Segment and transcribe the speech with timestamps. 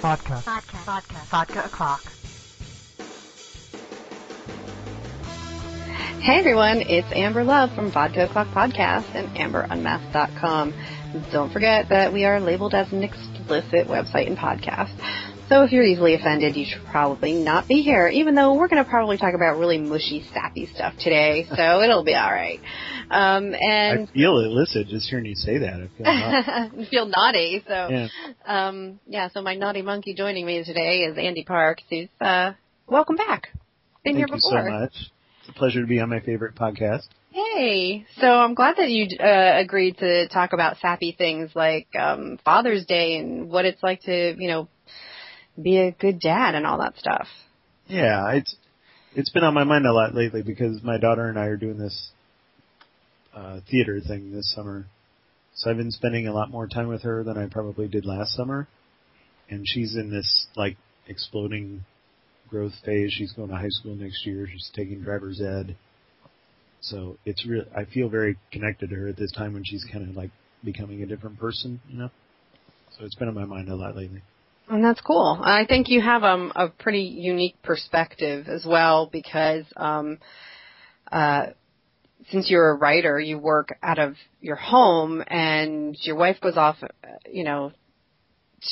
[0.00, 0.40] Vodka.
[0.44, 0.76] Vodka.
[0.84, 1.14] Vodka.
[1.28, 2.02] Vodka o'clock.
[6.22, 10.74] Hey everyone, it's Amber Love from Vodka O'Clock Podcast and AmberUnmasked.com.
[11.32, 14.94] Don't forget that we are labeled as an explicit website and podcast.
[15.48, 18.84] So if you're easily offended, you should probably not be here, even though we're going
[18.84, 22.60] to probably talk about really mushy, sappy stuff today, so it'll be alright.
[23.10, 25.88] Um, and I feel illicit just hearing you say that.
[26.04, 26.90] I feel naughty.
[26.90, 28.08] feel naughty, so, yeah.
[28.44, 32.52] um, yeah, so my naughty monkey joining me today is Andy Parks, who's, uh,
[32.86, 33.48] welcome back.
[34.04, 34.58] Been Thank here before.
[34.58, 34.92] you so much.
[35.40, 37.08] It's a pleasure to be on my favorite podcast.
[37.30, 42.38] Hey, so I'm glad that you uh, agreed to talk about sappy things like um,
[42.44, 44.68] Father's Day and what it's like to, you know,
[45.60, 47.26] be a good dad and all that stuff.
[47.86, 48.54] Yeah, it's
[49.14, 51.78] it's been on my mind a lot lately because my daughter and I are doing
[51.78, 52.10] this
[53.34, 54.86] uh theater thing this summer.
[55.54, 58.34] So I've been spending a lot more time with her than I probably did last
[58.34, 58.68] summer.
[59.50, 60.76] And she's in this like
[61.08, 61.84] exploding
[62.48, 63.12] growth phase.
[63.12, 64.46] She's going to high school next year.
[64.50, 65.76] She's taking driver's ed.
[66.80, 70.08] So it's real I feel very connected to her at this time when she's kind
[70.08, 70.30] of like
[70.62, 72.10] becoming a different person, you know.
[72.96, 74.22] So it's been on my mind a lot lately.
[74.70, 75.38] And that's cool.
[75.42, 80.18] I think you have um, a pretty unique perspective as well because um,
[81.10, 81.46] uh,
[82.30, 86.76] since you're a writer, you work out of your home, and your wife goes off,
[87.30, 87.72] you know,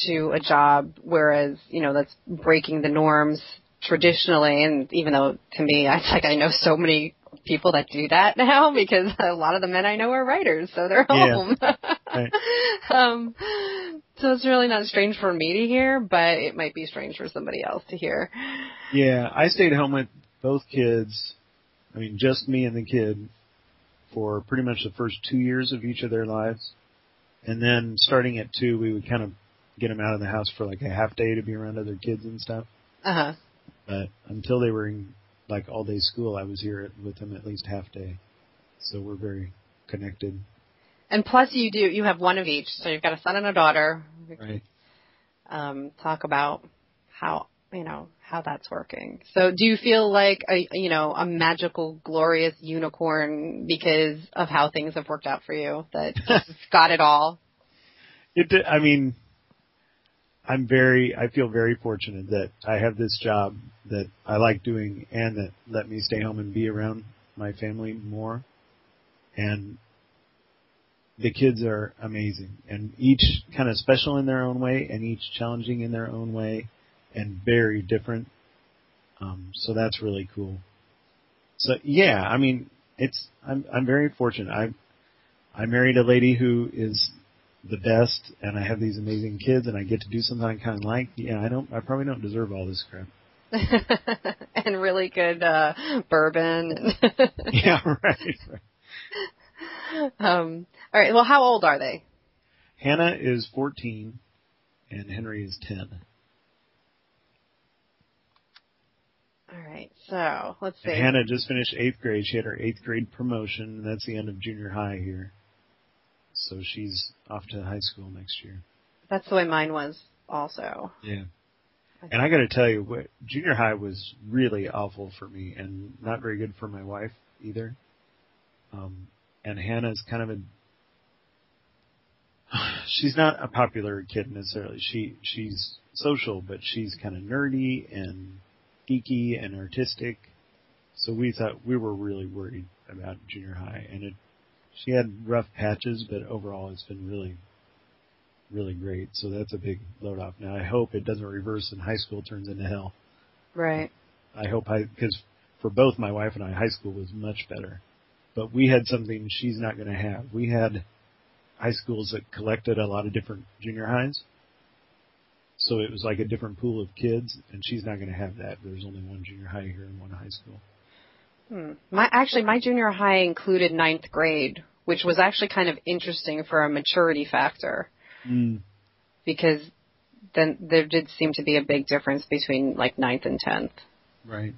[0.06, 3.42] to a job, whereas you know that's breaking the norms
[3.83, 4.64] traditionally.
[4.64, 8.36] And even though to me, it's like I know so many people that do that
[8.36, 11.55] now because a lot of the men I know are writers, so they're Yeah.
[12.17, 12.33] Right.
[12.91, 13.34] um,
[14.19, 17.28] so it's really not strange for me to hear, but it might be strange for
[17.28, 18.31] somebody else to hear.
[18.92, 20.08] Yeah, I stayed home with
[20.42, 21.34] both kids.
[21.95, 23.28] I mean, just me and the kid
[24.14, 26.73] for pretty much the first two years of each of their lives.
[27.45, 29.33] And then starting at two, we would kind of
[29.78, 31.97] get them out of the house for like a half day to be around other
[32.03, 32.64] kids and stuff.
[33.05, 33.33] Uh huh.
[33.86, 35.14] But until they were in
[35.48, 38.19] like all day school, I was here with them at least half day.
[38.80, 39.52] So we're very
[39.89, 40.41] connected.
[41.11, 43.46] And plus, you do you have one of each, so you've got a son and
[43.46, 44.02] a daughter.
[44.28, 44.62] Right.
[45.48, 46.64] Um, talk about
[47.08, 49.20] how you know how that's working.
[49.33, 54.70] So, do you feel like a you know a magical, glorious unicorn because of how
[54.70, 55.86] things have worked out for you?
[55.92, 57.38] That just got it all.
[58.34, 59.14] It, I mean,
[60.48, 63.56] I'm very, I feel very fortunate that I have this job
[63.90, 67.05] that I like doing and that let me stay home and be around
[67.36, 68.44] my family more.
[69.36, 69.78] And
[71.19, 73.23] the kids are amazing and each
[73.57, 76.69] kind of special in their own way and each challenging in their own way
[77.15, 78.29] and very different.
[79.21, 80.59] Um, so that's really cool.
[81.59, 84.51] So yeah, I mean, it's, I'm, I'm very fortunate.
[84.53, 84.75] I,
[85.59, 87.11] I married a lady who is
[87.69, 90.57] the best and I have these amazing kids and I get to do something I
[90.63, 91.09] kind of like.
[91.17, 93.07] Yeah, I don't, I probably don't deserve all this crap.
[94.55, 95.73] and really good uh
[96.11, 96.93] bourbon.
[97.53, 98.37] Yeah, right.
[98.51, 98.61] right.
[100.18, 101.14] Um, all right.
[101.14, 102.05] Well, how old are they?
[102.77, 104.18] Hannah is 14
[104.90, 106.01] and Henry is 10.
[109.52, 109.90] All right.
[110.08, 110.90] So let's see.
[110.90, 112.24] And Hannah just finished eighth grade.
[112.27, 113.79] She had her eighth grade promotion.
[113.79, 115.33] And that's the end of junior high here.
[116.35, 118.62] So she's off to high school next year.
[119.08, 119.98] That's the way mine was
[120.29, 120.92] also.
[121.02, 121.24] Yeah.
[122.11, 125.95] And I got to tell you, what, junior high was really awful for me, and
[126.02, 127.11] not very good for my wife
[127.42, 127.74] either.
[128.73, 129.08] Um,
[129.46, 130.38] and Hannah's kind of a
[132.88, 134.79] she's not a popular kid necessarily.
[134.81, 138.40] She she's social, but she's kind of nerdy and
[138.90, 140.19] geeky and artistic.
[140.96, 144.14] So we thought we were really worried about junior high, and it
[144.75, 147.37] she had rough patches, but overall it's been really
[148.50, 149.11] really great.
[149.12, 150.35] So that's a big load off.
[150.40, 152.93] Now I hope it doesn't reverse and high school turns into hell.
[153.55, 153.90] Right.
[154.35, 155.17] I hope I because
[155.62, 157.81] for both my wife and I, high school was much better.
[158.37, 160.26] But we had something she's not going to have.
[160.32, 160.85] We had
[161.58, 164.20] high schools that collected a lot of different junior highs.
[165.56, 168.37] So it was like a different pool of kids, and she's not going to have
[168.37, 168.59] that.
[168.62, 170.61] There's only one junior high here and one high school.
[171.49, 171.73] Hmm.
[171.91, 176.62] My actually my junior high included ninth grade, which was actually kind of interesting for
[176.62, 177.88] a maturity factor
[178.29, 178.61] Mm.
[179.25, 179.61] because
[180.35, 183.71] then there did seem to be a big difference between like ninth and tenth.
[184.25, 184.55] Right.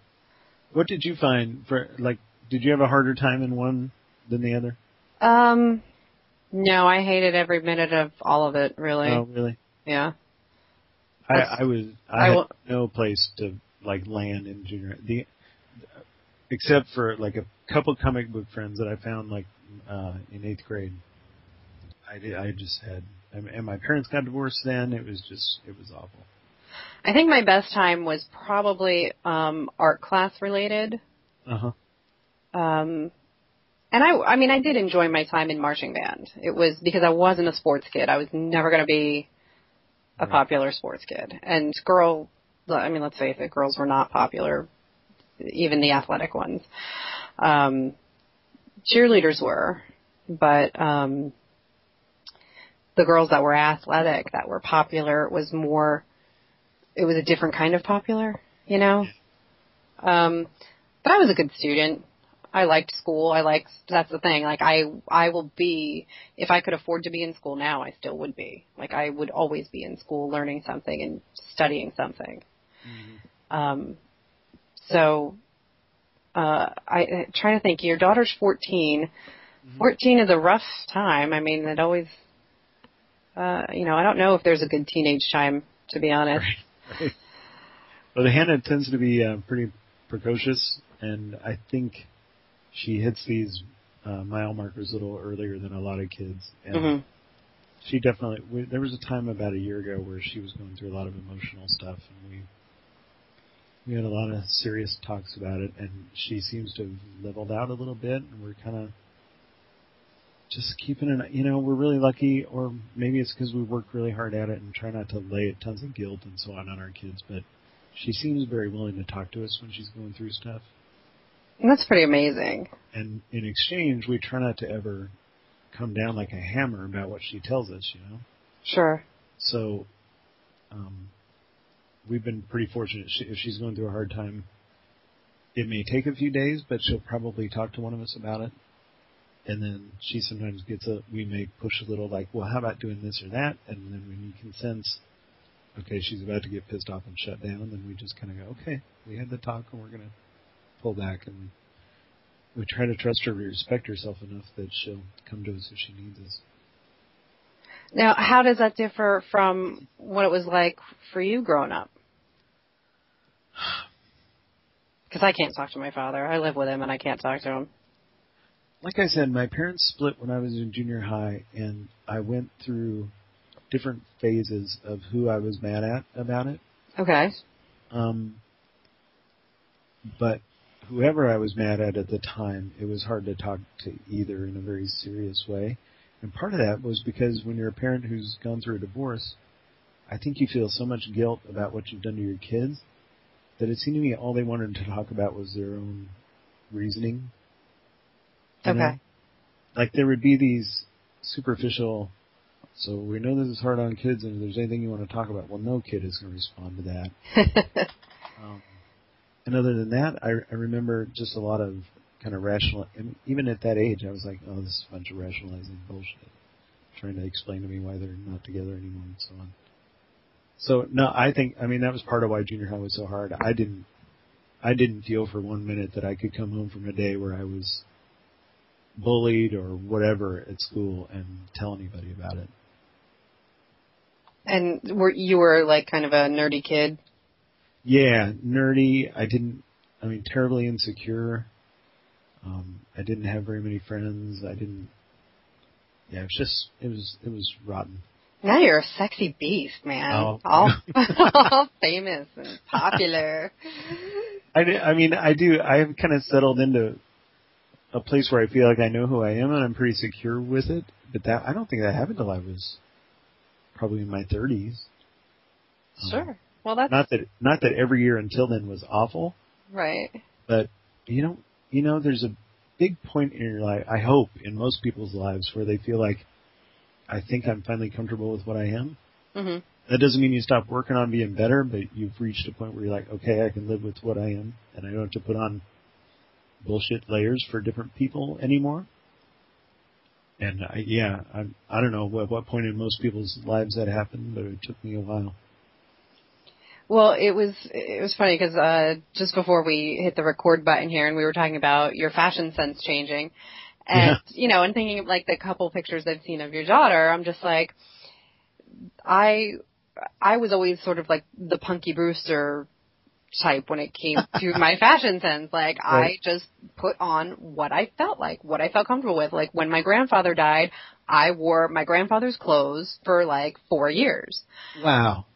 [0.72, 2.18] What did you find for like?
[2.50, 3.90] Did you have a harder time in one
[4.30, 4.76] than the other?
[5.20, 5.82] Um,
[6.52, 8.74] no, I hated every minute of all of it.
[8.78, 9.08] Really.
[9.08, 9.56] Oh, really?
[9.86, 10.12] Yeah.
[11.28, 13.54] I, I was I, I had will- no place to
[13.84, 15.26] like land in junior the
[16.50, 19.46] except for like a couple comic book friends that I found like
[19.88, 20.94] uh in eighth grade.
[22.10, 23.02] I did, I just had
[23.32, 24.92] and my parents got divorced then.
[24.94, 26.24] It was just it was awful.
[27.04, 31.00] I think my best time was probably um art class related.
[31.46, 31.70] Uh huh.
[32.58, 33.10] Um
[33.92, 36.30] and I I mean I did enjoy my time in marching band.
[36.42, 38.08] It was because I wasn't a sports kid.
[38.08, 39.28] I was never going to be
[40.18, 40.30] a Right.
[40.32, 41.32] popular sports kid.
[41.42, 42.28] And girl
[42.68, 44.68] I mean let's face it, girls were not popular
[45.40, 46.62] even the athletic ones.
[47.38, 47.94] Um
[48.92, 49.82] cheerleaders were,
[50.28, 51.32] but um
[52.96, 56.04] the girls that were athletic that were popular was more
[56.96, 59.06] it was a different kind of popular, you know?
[60.00, 60.48] Um
[61.04, 62.04] but I was a good student.
[62.52, 63.30] I liked school.
[63.30, 64.42] I liked that's the thing.
[64.42, 66.06] Like I I will be
[66.36, 68.64] if I could afford to be in school now, I still would be.
[68.78, 71.20] Like I would always be in school learning something and
[71.52, 72.42] studying something.
[73.50, 73.96] Um
[74.88, 75.36] so
[76.34, 79.10] uh I I try to think your daughter's 14.
[79.76, 81.34] 14 is a rough time.
[81.34, 82.06] I mean, it always
[83.36, 86.46] uh you know, I don't know if there's a good teenage time to be honest.
[87.00, 87.12] Right.
[88.16, 89.70] Well, the Hannah tends to be uh, pretty
[90.08, 91.92] precocious, and I think
[92.72, 93.62] she hits these
[94.04, 96.50] uh, mile markers a little earlier than a lot of kids.
[96.64, 97.04] And Mhm.
[97.80, 98.40] she definitely.
[98.50, 100.96] We, there was a time about a year ago where she was going through a
[100.96, 102.42] lot of emotional stuff, and we
[103.86, 105.72] we had a lot of serious talks about it.
[105.78, 106.92] And she seems to have
[107.22, 108.90] leveled out a little bit, and we're kind of
[110.50, 111.22] just keeping an.
[111.30, 114.60] You know, we're really lucky, or maybe it's because we work really hard at it
[114.60, 117.42] and try not to lay tons of guilt and so on on our kids, but.
[118.04, 120.62] She seems very willing to talk to us when she's going through stuff.
[121.62, 122.68] That's pretty amazing.
[122.94, 125.10] And in exchange, we try not to ever
[125.76, 128.20] come down like a hammer about what she tells us, you know?
[128.64, 129.04] Sure.
[129.38, 129.86] So,
[130.70, 131.08] um,
[132.08, 133.06] we've been pretty fortunate.
[133.08, 134.44] She, if she's going through a hard time,
[135.54, 138.40] it may take a few days, but she'll probably talk to one of us about
[138.40, 138.52] it.
[139.46, 142.80] And then she sometimes gets a, we may push a little like, well, how about
[142.80, 143.56] doing this or that?
[143.66, 144.98] And then when you can sense,
[145.78, 148.38] okay, she's about to get pissed off and shut down, then we just kind of
[148.38, 150.10] go, okay, we had the talk and we're going to
[150.82, 151.50] pull back and
[152.56, 155.78] we try to trust her to respect herself enough that she'll come to us if
[155.78, 156.40] she needs us.
[157.94, 160.78] Now, how does that differ from what it was like
[161.12, 161.90] for you growing up?
[165.08, 166.22] Because I can't talk to my father.
[166.26, 167.68] I live with him and I can't talk to him.
[168.82, 172.50] like I said, my parents split when I was in junior high, and I went
[172.62, 173.08] through
[173.70, 176.60] different phases of who I was mad at about it.
[176.98, 177.30] Okay.
[177.90, 178.34] Um,
[180.20, 180.42] but
[180.88, 184.46] whoever I was mad at at the time, it was hard to talk to either
[184.46, 185.78] in a very serious way.
[186.22, 189.34] And part of that was because when you're a parent who's gone through a divorce,
[190.10, 192.80] I think you feel so much guilt about what you've done to your kids
[193.58, 196.08] that it seemed to me all they wanted to talk about was their own
[196.72, 197.30] reasoning.
[198.64, 198.84] You know?
[198.84, 198.98] Okay.
[199.76, 200.84] Like there would be these
[201.22, 202.10] superficial,
[202.76, 205.14] so we know this is hard on kids and if there's anything you want to
[205.14, 207.88] talk about, well no kid is going to respond to that.
[208.40, 208.62] Um,
[209.48, 211.76] and other than that, I, I remember just a lot of
[212.22, 212.86] kind of rational.
[213.24, 216.28] Even at that age, I was like, "Oh, this is a bunch of rationalizing bullshit,"
[217.00, 219.54] trying to explain to me why they're not together anymore and so on.
[220.58, 223.06] So no, I think I mean that was part of why junior high was so
[223.06, 223.32] hard.
[223.40, 223.86] I didn't,
[224.62, 227.34] I didn't feel for one minute that I could come home from a day where
[227.34, 227.84] I was
[228.98, 231.24] bullied or whatever at school and
[231.54, 232.50] tell anybody about it.
[234.44, 236.98] and were you were like kind of a nerdy kid?
[237.88, 239.10] Yeah, nerdy.
[239.16, 239.62] I didn't.
[240.02, 241.46] I mean, terribly insecure.
[242.44, 244.42] Um, I didn't have very many friends.
[244.44, 244.88] I didn't.
[246.10, 246.68] Yeah, it was just.
[246.82, 247.16] It was.
[247.24, 248.02] It was rotten.
[248.42, 250.12] Now you're a sexy beast, man.
[250.12, 250.38] Oh.
[250.44, 250.70] All,
[251.34, 253.52] all famous and popular.
[254.54, 254.60] I.
[254.60, 255.58] I mean, I do.
[255.58, 256.98] I've kind of settled into
[257.94, 260.38] a place where I feel like I know who I am and I'm pretty secure
[260.38, 260.84] with it.
[261.10, 262.76] But that I don't think that happened till I was
[263.74, 264.74] probably in my 30s.
[266.02, 266.38] Um, Sure.
[266.68, 267.20] Well, that's Not that.
[267.40, 269.34] Not that every year until then was awful.
[269.72, 270.10] right.
[270.46, 270.68] but
[271.06, 271.38] you know,
[271.70, 272.36] you know, there's a
[272.78, 273.86] big point in your life.
[273.90, 276.18] I hope in most people's lives where they feel like,
[277.08, 278.98] I think I'm finally comfortable with what I am.
[279.34, 279.62] Mhm.
[279.88, 282.84] That doesn't mean you stop working on being better, but you've reached a point where
[282.84, 285.20] you're like, okay, I can live with what I am, and I don't have to
[285.20, 285.62] put on
[286.66, 288.86] bullshit layers for different people anymore.
[290.38, 293.88] And I, yeah, I, I don't know what what point in most people's lives that
[293.88, 295.34] happened, but it took me a while.
[296.88, 300.88] Well, it was it was funny because uh, just before we hit the record button
[300.88, 303.30] here, and we were talking about your fashion sense changing,
[303.86, 307.10] and you know, and thinking of like the couple pictures I've seen of your daughter,
[307.10, 307.74] I'm just like,
[309.04, 309.52] I
[310.20, 312.66] I was always sort of like the Punky Brewster
[313.42, 315.52] type when it came to my fashion sense.
[315.52, 319.32] Like I just put on what I felt like, what I felt comfortable with.
[319.32, 320.70] Like when my grandfather died,
[321.06, 324.42] I wore my grandfather's clothes for like four years.
[324.82, 325.26] Wow.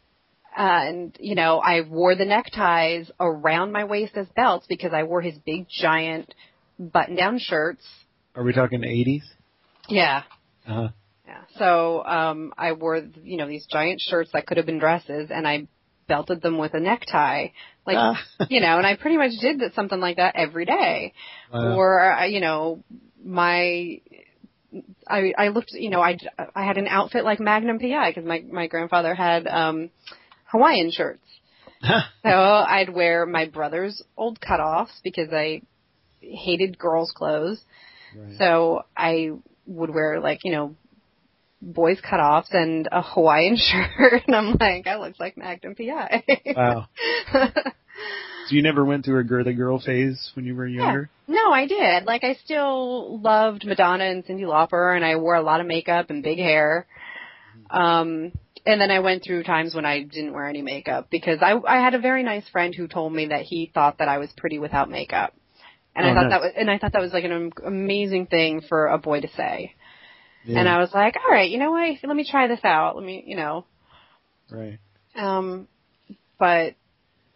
[0.57, 5.21] And you know, I wore the neckties around my waist as belts because I wore
[5.23, 6.35] his big giant
[6.79, 7.85] button-down shirts.
[8.35, 9.23] Are we talking 80s?
[9.89, 10.23] Yeah.
[10.67, 10.89] Uh-huh.
[11.27, 11.43] Yeah.
[11.59, 15.47] So um I wore you know these giant shirts that could have been dresses and
[15.47, 15.69] I
[16.09, 17.49] belted them with a necktie.
[17.87, 18.21] Like Ah.
[18.51, 21.13] you know, and I pretty much did that- something like that every day.
[21.53, 21.77] Wow.
[21.77, 22.83] Or uh, you know,
[23.25, 24.01] my
[25.07, 26.17] I I looked, you know, I
[26.55, 29.91] I had an outfit like Magnum PI because my my grandfather had um
[30.53, 31.25] Hawaiian shirts.
[32.23, 35.63] So I'd wear my brother's old cutoffs because I
[36.21, 37.61] hated girls' clothes.
[38.17, 38.39] Right.
[38.39, 39.31] So I
[39.67, 40.77] would wear like, you know,
[41.61, 43.57] boys cutoffs and a Hawaiian
[43.97, 46.23] shirt and I'm like, I look like Magnum PI.
[46.57, 46.87] Wow.
[48.49, 51.09] So you never went through a girly girl phase when you were younger?
[51.29, 52.05] no, I did.
[52.05, 56.11] Like I still loved Madonna and Cyndi Lauper and I wore a lot of makeup
[56.11, 56.87] and big hair.
[57.71, 58.33] Um
[58.65, 61.79] and then I went through times when I didn't wear any makeup because I I
[61.83, 64.59] had a very nice friend who told me that he thought that I was pretty
[64.59, 65.35] without makeup.
[65.95, 66.31] And Oh, I thought nice.
[66.31, 69.21] that was and I thought that was like an am- amazing thing for a boy
[69.21, 69.75] to say.
[70.45, 70.61] Yeah.
[70.61, 71.97] And I was like, all right, you know what?
[72.03, 72.97] Let me try this out.
[72.97, 73.65] Let me, you know.
[74.51, 74.79] right.
[75.15, 75.69] Um,
[76.39, 76.75] but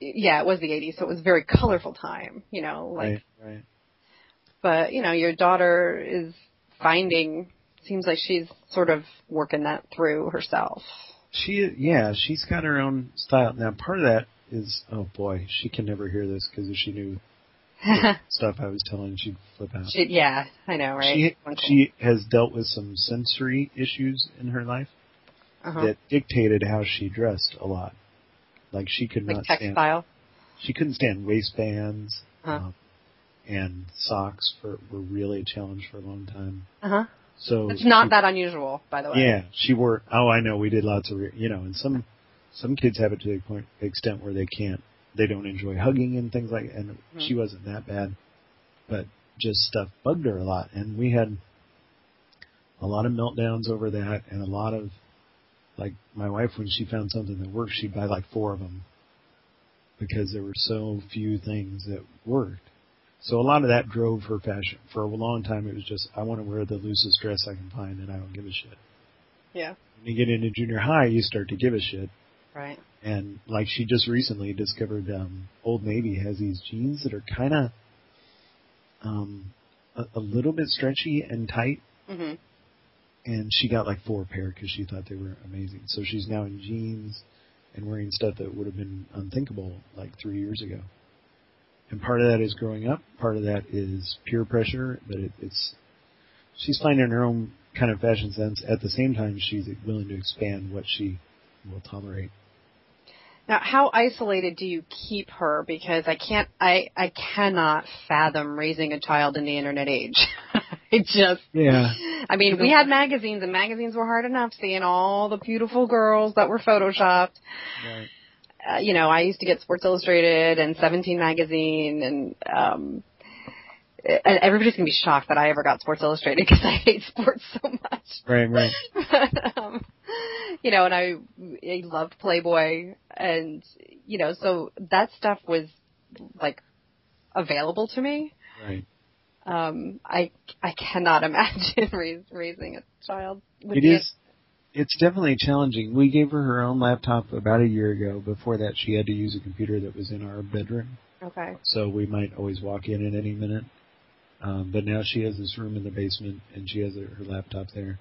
[0.00, 3.22] yeah, it was the 80s, so it was a very colorful time, you know, like,
[3.40, 3.48] right.
[3.48, 3.64] Right.
[4.62, 6.34] but you know, your daughter is
[6.82, 7.52] finding,
[7.84, 10.82] seems like she's sort of working that through herself.
[11.44, 13.52] She, yeah, she's got her own style.
[13.54, 16.92] Now, part of that is, oh boy, she can never hear this because if she
[16.92, 17.20] knew
[18.28, 19.86] stuff I was telling, she'd flip out.
[19.90, 21.14] she, yeah, I know, right?
[21.14, 21.58] She Uncool.
[21.60, 24.88] she has dealt with some sensory issues in her life
[25.64, 25.84] uh-huh.
[25.86, 27.92] that dictated how she dressed a lot.
[28.72, 30.04] Like she could like not stand textile.
[30.62, 32.66] she couldn't stand waistbands Uh-huh.
[32.66, 32.74] um,
[33.48, 36.66] and socks for were really a challenge for a long time.
[36.82, 37.04] Uh huh.
[37.38, 39.20] So It's not she- that unusual, by the way.
[39.26, 40.02] Yeah, she wore.
[40.10, 40.56] Oh, I know.
[40.56, 42.04] We did lots of, you know, and some
[42.54, 44.82] some kids have it to the point extent where they can't,
[45.14, 46.70] they don't enjoy hugging and things like.
[46.74, 47.20] And Mhm.
[47.20, 48.16] she wasn't that bad,
[48.88, 49.06] but
[49.38, 51.36] just stuff bugged her a lot, and we had
[52.80, 54.90] a lot of meltdowns over that, and a lot of
[55.76, 58.82] like my wife when she found something that worked, she'd buy like four of them
[59.98, 62.60] because there were so few things that worked.
[63.26, 64.78] So a lot of that drove her fashion.
[64.92, 67.54] For a long time, it was just I want to wear the loosest dress I
[67.54, 68.78] can find, and I don't give a shit.
[69.52, 69.74] Yeah.
[69.98, 72.08] When you get into junior high, you start to give a shit.
[72.54, 72.78] Right.
[73.02, 77.52] And like she just recently discovered, um, Old Navy has these jeans that are kind
[77.52, 77.70] of
[79.02, 79.52] um,
[79.96, 81.80] a, a little bit stretchy and tight.
[82.08, 82.34] hmm
[83.24, 85.82] And she got like four pair because she thought they were amazing.
[85.86, 87.22] So she's now in jeans
[87.74, 90.80] and wearing stuff that would have been unthinkable like three years ago.
[91.90, 93.00] And part of that is growing up.
[93.20, 95.00] Part of that is peer pressure.
[95.06, 95.74] But it, it's
[96.56, 98.62] she's finding her own kind of fashion sense.
[98.68, 101.18] At the same time, she's willing to expand what she
[101.70, 102.30] will tolerate.
[103.48, 105.64] Now, how isolated do you keep her?
[105.66, 110.16] Because I can't, I, I cannot fathom raising a child in the internet age.
[110.90, 111.92] it just, Yeah.
[112.28, 116.34] I mean, we had magazines, and magazines were hard enough seeing all the beautiful girls
[116.34, 117.38] that were photoshopped.
[117.86, 118.08] Right.
[118.68, 123.02] Uh, you know, I used to get Sports Illustrated and Seventeen magazine, and um,
[124.04, 127.42] and everybody's gonna be shocked that I ever got Sports Illustrated because I hate sports
[127.52, 128.02] so much.
[128.26, 128.50] Right.
[128.50, 128.72] Right.
[128.94, 129.84] but, um,
[130.62, 131.14] you know, and I,
[131.64, 133.64] I loved Playboy, and
[134.06, 135.68] you know, so that stuff was
[136.40, 136.62] like
[137.34, 138.34] available to me.
[138.64, 138.86] Right.
[139.44, 140.32] Um, I
[140.62, 143.42] I cannot imagine raise, raising a child.
[143.62, 144.12] With It is.
[144.78, 145.94] It's definitely challenging.
[145.94, 148.20] We gave her her own laptop about a year ago.
[148.20, 151.54] Before that, she had to use a computer that was in our bedroom, okay.
[151.62, 153.64] so we might always walk in at any minute.
[154.42, 157.24] Um, but now she has this room in the basement, and she has her, her
[157.24, 157.98] laptop there.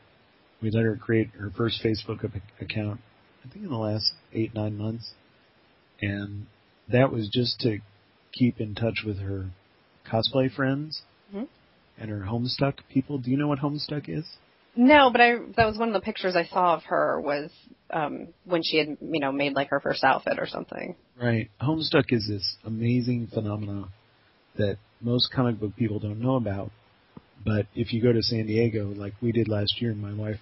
[0.61, 2.99] We let her create her first Facebook ac- account,
[3.45, 5.13] I think in the last eight nine months,
[6.01, 6.47] and
[6.91, 7.79] that was just to
[8.33, 9.51] keep in touch with her
[10.05, 11.03] cosplay friends
[11.33, 11.47] Mhm.
[11.97, 13.17] and her Homestuck people.
[13.17, 14.25] Do you know what Homestuck is?
[14.75, 17.51] No, but I that was one of the pictures I saw of her was
[17.91, 20.95] um when she had you know made like her first outfit or something.
[21.21, 21.49] Right.
[21.61, 23.89] Homestuck is this amazing phenomenon
[24.57, 26.71] that most comic book people don't know about.
[27.45, 30.39] But if you go to San Diego, like we did last year, and my wife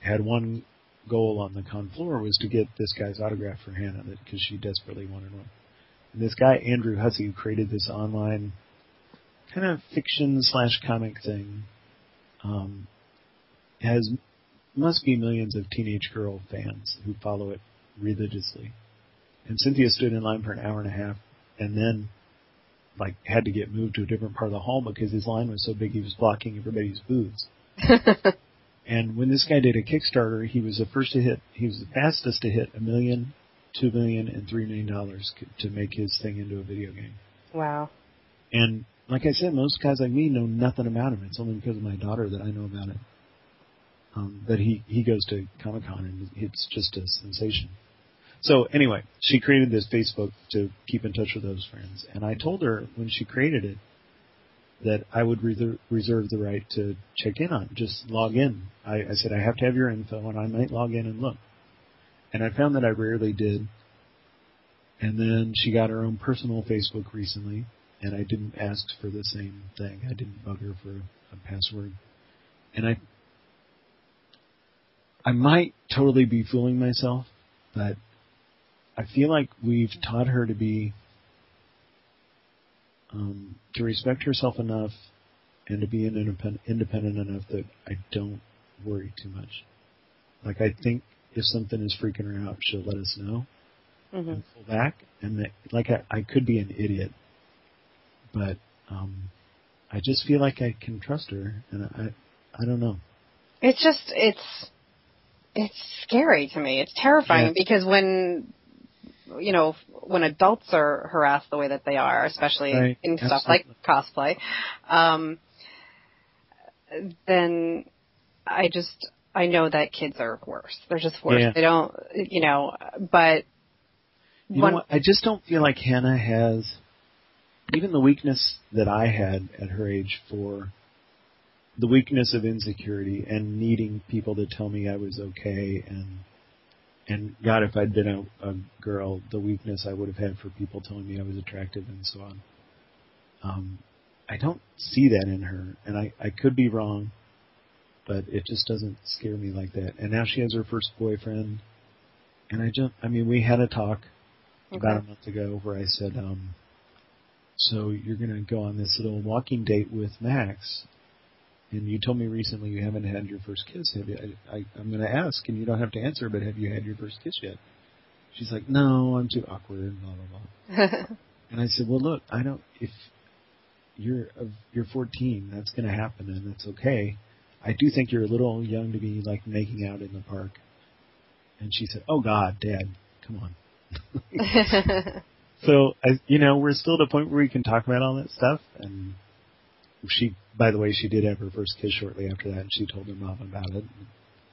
[0.00, 0.64] had one
[1.08, 4.56] goal on the con floor was to get this guy's autograph for Hannah because she
[4.56, 5.48] desperately wanted one.
[6.12, 8.52] And this guy, Andrew Hussie, who created this online
[9.54, 11.62] kind of fiction slash comic thing,
[12.42, 12.88] um,
[13.80, 14.10] has
[14.74, 17.60] must be millions of teenage girl fans who follow it
[18.00, 18.72] religiously.
[19.48, 21.16] And Cynthia stood in line for an hour and a half
[21.58, 22.08] and then
[22.98, 25.50] like had to get moved to a different part of the hall because his line
[25.50, 27.46] was so big he was blocking everybody's booths.
[28.86, 31.80] And when this guy did a Kickstarter, he was the first to hit, he was
[31.80, 33.34] the fastest to hit a million
[33.78, 37.14] two million and three million dollars to make his thing into a video game.
[37.52, 37.90] Wow.
[38.52, 41.24] And like I said, most guys like me know nothing about him.
[41.26, 42.96] It's only because of my daughter that I know about it.
[44.16, 47.68] Um, but he he goes to Comic Con and it's just a sensation.
[48.40, 52.34] So anyway, she created this Facebook to keep in touch with those friends, and I
[52.34, 53.78] told her when she created it
[54.84, 58.62] that I would reserve, reserve the right to check in on, just log in.
[58.84, 61.20] I, I said I have to have your info, and I might log in and
[61.20, 61.36] look.
[62.32, 63.68] And I found that I rarely did.
[65.00, 67.66] And then she got her own personal Facebook recently,
[68.02, 70.02] and I didn't ask for the same thing.
[70.04, 71.92] I didn't bug her for a password.
[72.74, 72.98] And I
[75.26, 77.26] I might totally be fooling myself,
[77.74, 77.96] but
[78.96, 80.94] I feel like we've taught her to be
[83.12, 84.92] um, to respect herself enough
[85.68, 88.40] and to be independent, independent enough that I don't
[88.84, 89.64] worry too much.
[90.44, 91.02] Like I think
[91.34, 93.46] if something is freaking her out, she'll let us know
[94.14, 94.28] mm-hmm.
[94.30, 94.94] and pull back.
[95.22, 97.10] And that, like I, I could be an idiot,
[98.32, 98.58] but
[98.90, 99.30] um,
[99.90, 102.14] I just feel like I can trust her, and I
[102.54, 102.98] I don't know.
[103.60, 104.70] It's just it's
[105.56, 106.80] it's scary to me.
[106.80, 107.52] It's terrifying Yeah.
[107.64, 108.52] because when
[109.40, 112.98] you know when adults are harassed the way that they are, especially Right.
[113.02, 114.36] in stuff like cosplay,
[114.88, 115.38] um,
[117.26, 117.84] then
[118.46, 120.78] I just I know that kids are worse.
[120.88, 121.40] They're just worse.
[121.40, 121.52] Yeah.
[121.54, 122.76] They don't, you know.
[123.10, 123.44] But
[124.48, 124.86] You one, know what?
[124.90, 126.76] I just don't feel like Hannah has
[127.74, 130.72] even the weakness that I had at her age for
[131.78, 136.18] the weakness of insecurity and needing people to tell me I was okay and
[137.08, 138.08] and God, if I'd been
[138.42, 141.36] a, a girl, the weakness I would have had for people telling me I was
[141.36, 142.42] attractive and so on.
[143.44, 143.78] Um,
[144.28, 147.12] I don't see that in her, and I I could be wrong,
[148.06, 149.94] but it just doesn't scare me like that.
[149.98, 151.60] And now she has her first boyfriend,
[152.50, 154.00] and I just, I mean, we had a talk
[154.72, 156.54] about a month ago where I said, um,
[157.56, 160.86] so you're going to go on this little walking date with Max,
[161.70, 163.94] and you told me recently you haven't had your first kiss.
[163.94, 164.16] Have you?
[164.50, 166.72] I, I, I'm going to ask, and you don't have to answer, but have you
[166.72, 167.56] had your first kiss yet?
[168.34, 171.06] She's like, no, I'm too awkward, blah blah blah.
[171.48, 172.60] And I said, well, look, I don't.
[172.80, 172.90] If
[173.96, 177.18] you're of you're 14, that's going to happen, and it's okay.
[177.64, 180.50] I do think you're a little young to be like making out in the park.
[181.60, 182.88] And she said, "Oh God, Dad,
[183.24, 185.22] come on."
[185.64, 188.16] So, I, you know, we're still at a point where we can talk about all
[188.16, 188.60] that stuff.
[188.78, 189.14] And
[190.08, 192.86] she, by the way, she did have her first kiss shortly after that, and she
[192.86, 193.84] told her mom about it.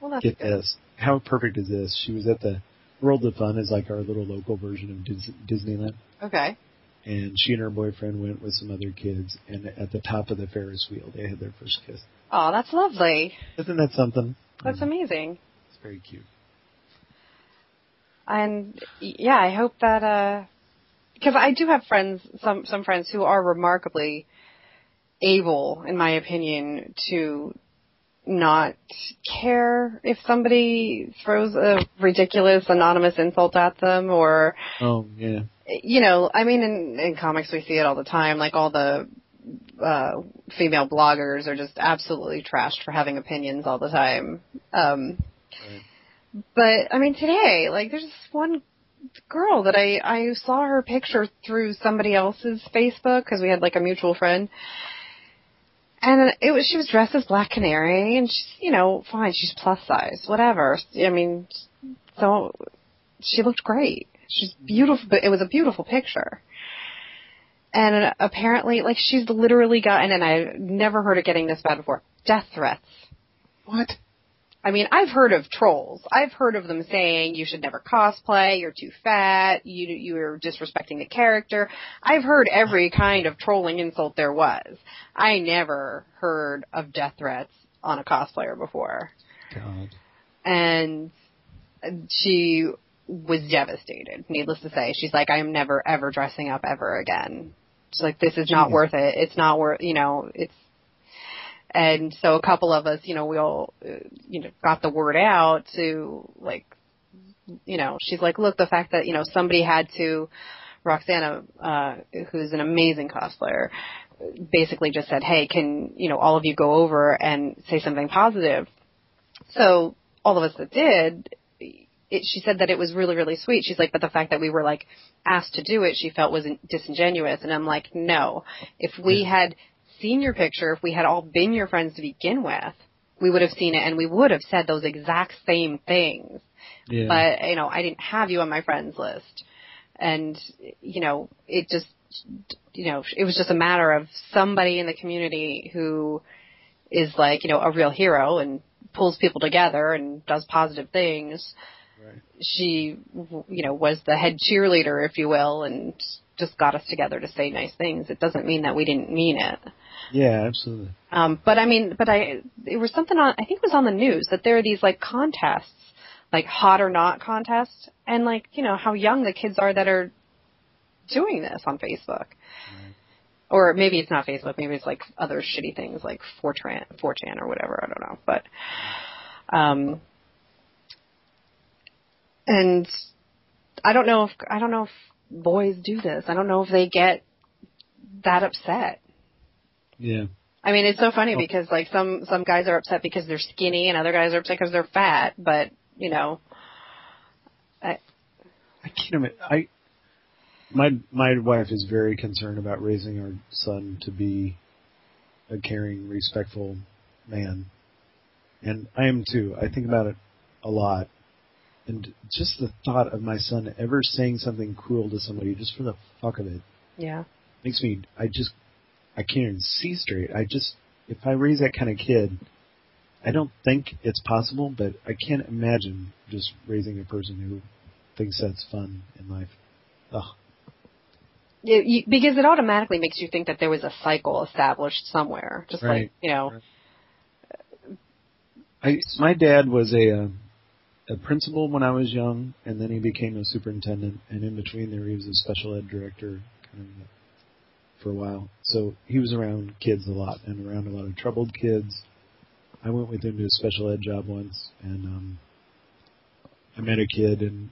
[0.00, 0.58] well, that's Get good.
[0.58, 0.76] this.
[0.96, 2.02] How perfect is this?
[2.06, 2.62] She was at the
[3.00, 5.94] World of Fun, is like our little local version of Dis- Disneyland.
[6.22, 6.56] Okay.
[7.04, 10.38] And she and her boyfriend went with some other kids, and at the top of
[10.38, 12.00] the Ferris wheel, they had their first kiss.
[12.32, 13.34] Oh, that's lovely.
[13.58, 14.34] Isn't that something?
[14.62, 15.38] That's amazing.
[15.68, 16.22] It's very cute.
[18.26, 20.44] And yeah, I hope that uh
[21.14, 24.26] because I do have friends, some some friends who are remarkably
[25.24, 27.54] able, in my opinion, to
[28.26, 28.74] not
[29.40, 35.40] care if somebody throws a ridiculous anonymous insult at them or Oh yeah.
[35.66, 38.70] you know, I mean in in comics we see it all the time like all
[38.70, 39.08] the
[39.82, 40.22] uh
[40.56, 44.40] female bloggers are just absolutely trashed for having opinions all the time.
[44.72, 45.18] Um
[45.70, 45.82] Right.
[46.56, 48.62] but I mean, today, like, there's this one
[49.28, 53.76] girl that I I saw her picture through somebody else's Facebook because we had like
[53.76, 54.48] a mutual friend,
[56.04, 59.54] and it was she was dressed as Black Canary, and she's you know fine, she's
[59.56, 60.78] plus size, whatever.
[60.96, 61.48] I mean,
[62.18, 62.52] so
[63.20, 64.08] she looked great.
[64.28, 66.40] She's beautiful, but it was a beautiful picture.
[67.72, 72.02] And apparently, like, she's literally gotten, and I've never heard of getting this bad before,
[72.24, 72.86] death threats.
[73.64, 73.90] What?
[74.64, 76.02] I mean, I've heard of trolls.
[76.10, 80.98] I've heard of them saying you should never cosplay, you're too fat, you you're disrespecting
[80.98, 81.68] the character.
[82.02, 84.78] I've heard every kind of trolling insult there was.
[85.14, 89.10] I never heard of death threats on a cosplayer before.
[89.54, 89.90] God.
[90.46, 91.10] And
[92.08, 92.70] she
[93.06, 94.94] was devastated, needless to say.
[94.96, 97.52] She's like, I am never ever dressing up ever again.
[97.92, 98.72] She's like, this is not Jeez.
[98.72, 99.14] worth it.
[99.16, 100.54] It's not worth, you know, it's
[101.74, 103.94] and so a couple of us, you know, we all, uh,
[104.28, 106.64] you know, got the word out to like,
[107.66, 110.28] you know, she's like, look, the fact that you know somebody had to,
[110.84, 111.96] Roxana, uh,
[112.30, 113.68] who's an amazing cosplayer,
[114.52, 118.08] basically just said, hey, can you know all of you go over and say something
[118.08, 118.68] positive?
[119.50, 123.64] So all of us that did, it, she said that it was really really sweet.
[123.64, 124.86] She's like, but the fact that we were like
[125.26, 128.44] asked to do it, she felt was disingenuous, and I'm like, no,
[128.78, 129.56] if we had
[130.04, 132.74] seen your picture, if we had all been your friends to begin with,
[133.22, 136.42] we would have seen it and we would have said those exact same things.
[136.88, 137.06] Yeah.
[137.08, 139.44] But, you know, I didn't have you on my friends list.
[139.96, 140.38] And,
[140.82, 141.86] you know, it just,
[142.74, 146.20] you know, it was just a matter of somebody in the community who
[146.90, 148.60] is like, you know, a real hero and
[148.92, 151.54] pulls people together and does positive things.
[152.04, 152.20] Right.
[152.42, 152.98] She,
[153.48, 155.94] you know, was the head cheerleader, if you will, and
[156.36, 158.10] just got us together to say nice things.
[158.10, 159.58] It doesn't mean that we didn't mean it.
[160.12, 160.90] Yeah, absolutely.
[161.12, 163.84] Um, but I mean, but I, it was something on, I think it was on
[163.84, 165.70] the news that there are these like contests,
[166.32, 169.88] like hot or not contests, and like, you know, how young the kids are that
[169.88, 170.10] are
[171.08, 172.26] doing this on Facebook.
[173.50, 177.46] Or maybe it's not Facebook, maybe it's like other shitty things like 4chan, 4chan or
[177.46, 178.18] whatever, I don't know.
[178.26, 178.42] But,
[179.56, 180.00] um,
[182.46, 182.88] and
[183.84, 184.90] I don't know if, I don't know if
[185.42, 186.24] boys do this.
[186.28, 187.22] I don't know if they get
[188.24, 189.00] that upset.
[189.98, 190.24] Yeah.
[190.62, 193.90] I mean, it's so funny because like some some guys are upset because they're skinny,
[193.90, 195.34] and other guys are upset because they're fat.
[195.36, 196.40] But you know,
[197.82, 197.98] I,
[198.82, 199.36] I can't imagine.
[199.42, 199.68] I
[200.70, 204.56] my my wife is very concerned about raising our son to be
[205.50, 206.76] a caring, respectful
[207.28, 207.66] man,
[208.62, 209.54] and I am too.
[209.60, 210.16] I think about it
[210.62, 211.08] a lot,
[211.86, 215.82] and just the thought of my son ever saying something cruel to somebody just for
[215.82, 216.62] the fuck of it
[216.96, 217.24] yeah,
[217.64, 218.02] makes me.
[218.18, 218.50] I just
[219.16, 220.30] I can't even see straight.
[220.34, 220.74] I just
[221.08, 222.38] if I raise that kind of kid.
[223.26, 227.62] I don't think it's possible, but I can't imagine just raising a person who
[228.18, 229.48] thinks that's fun in life.
[230.12, 230.34] Ugh.
[231.62, 235.66] you, you, because it automatically makes you think that there was a cycle established somewhere.
[235.70, 236.60] Just like you know,
[238.82, 240.28] I my dad was a uh,
[241.08, 244.90] a principal when I was young, and then he became a superintendent, and in between
[244.90, 246.40] there he was a special ed director,
[246.72, 247.08] kind of
[248.02, 248.48] for a while.
[248.62, 252.02] So he was around kids a lot and around a lot of troubled kids.
[252.82, 255.38] I went with him to a special ed job once, and um,
[256.76, 257.70] I met a kid and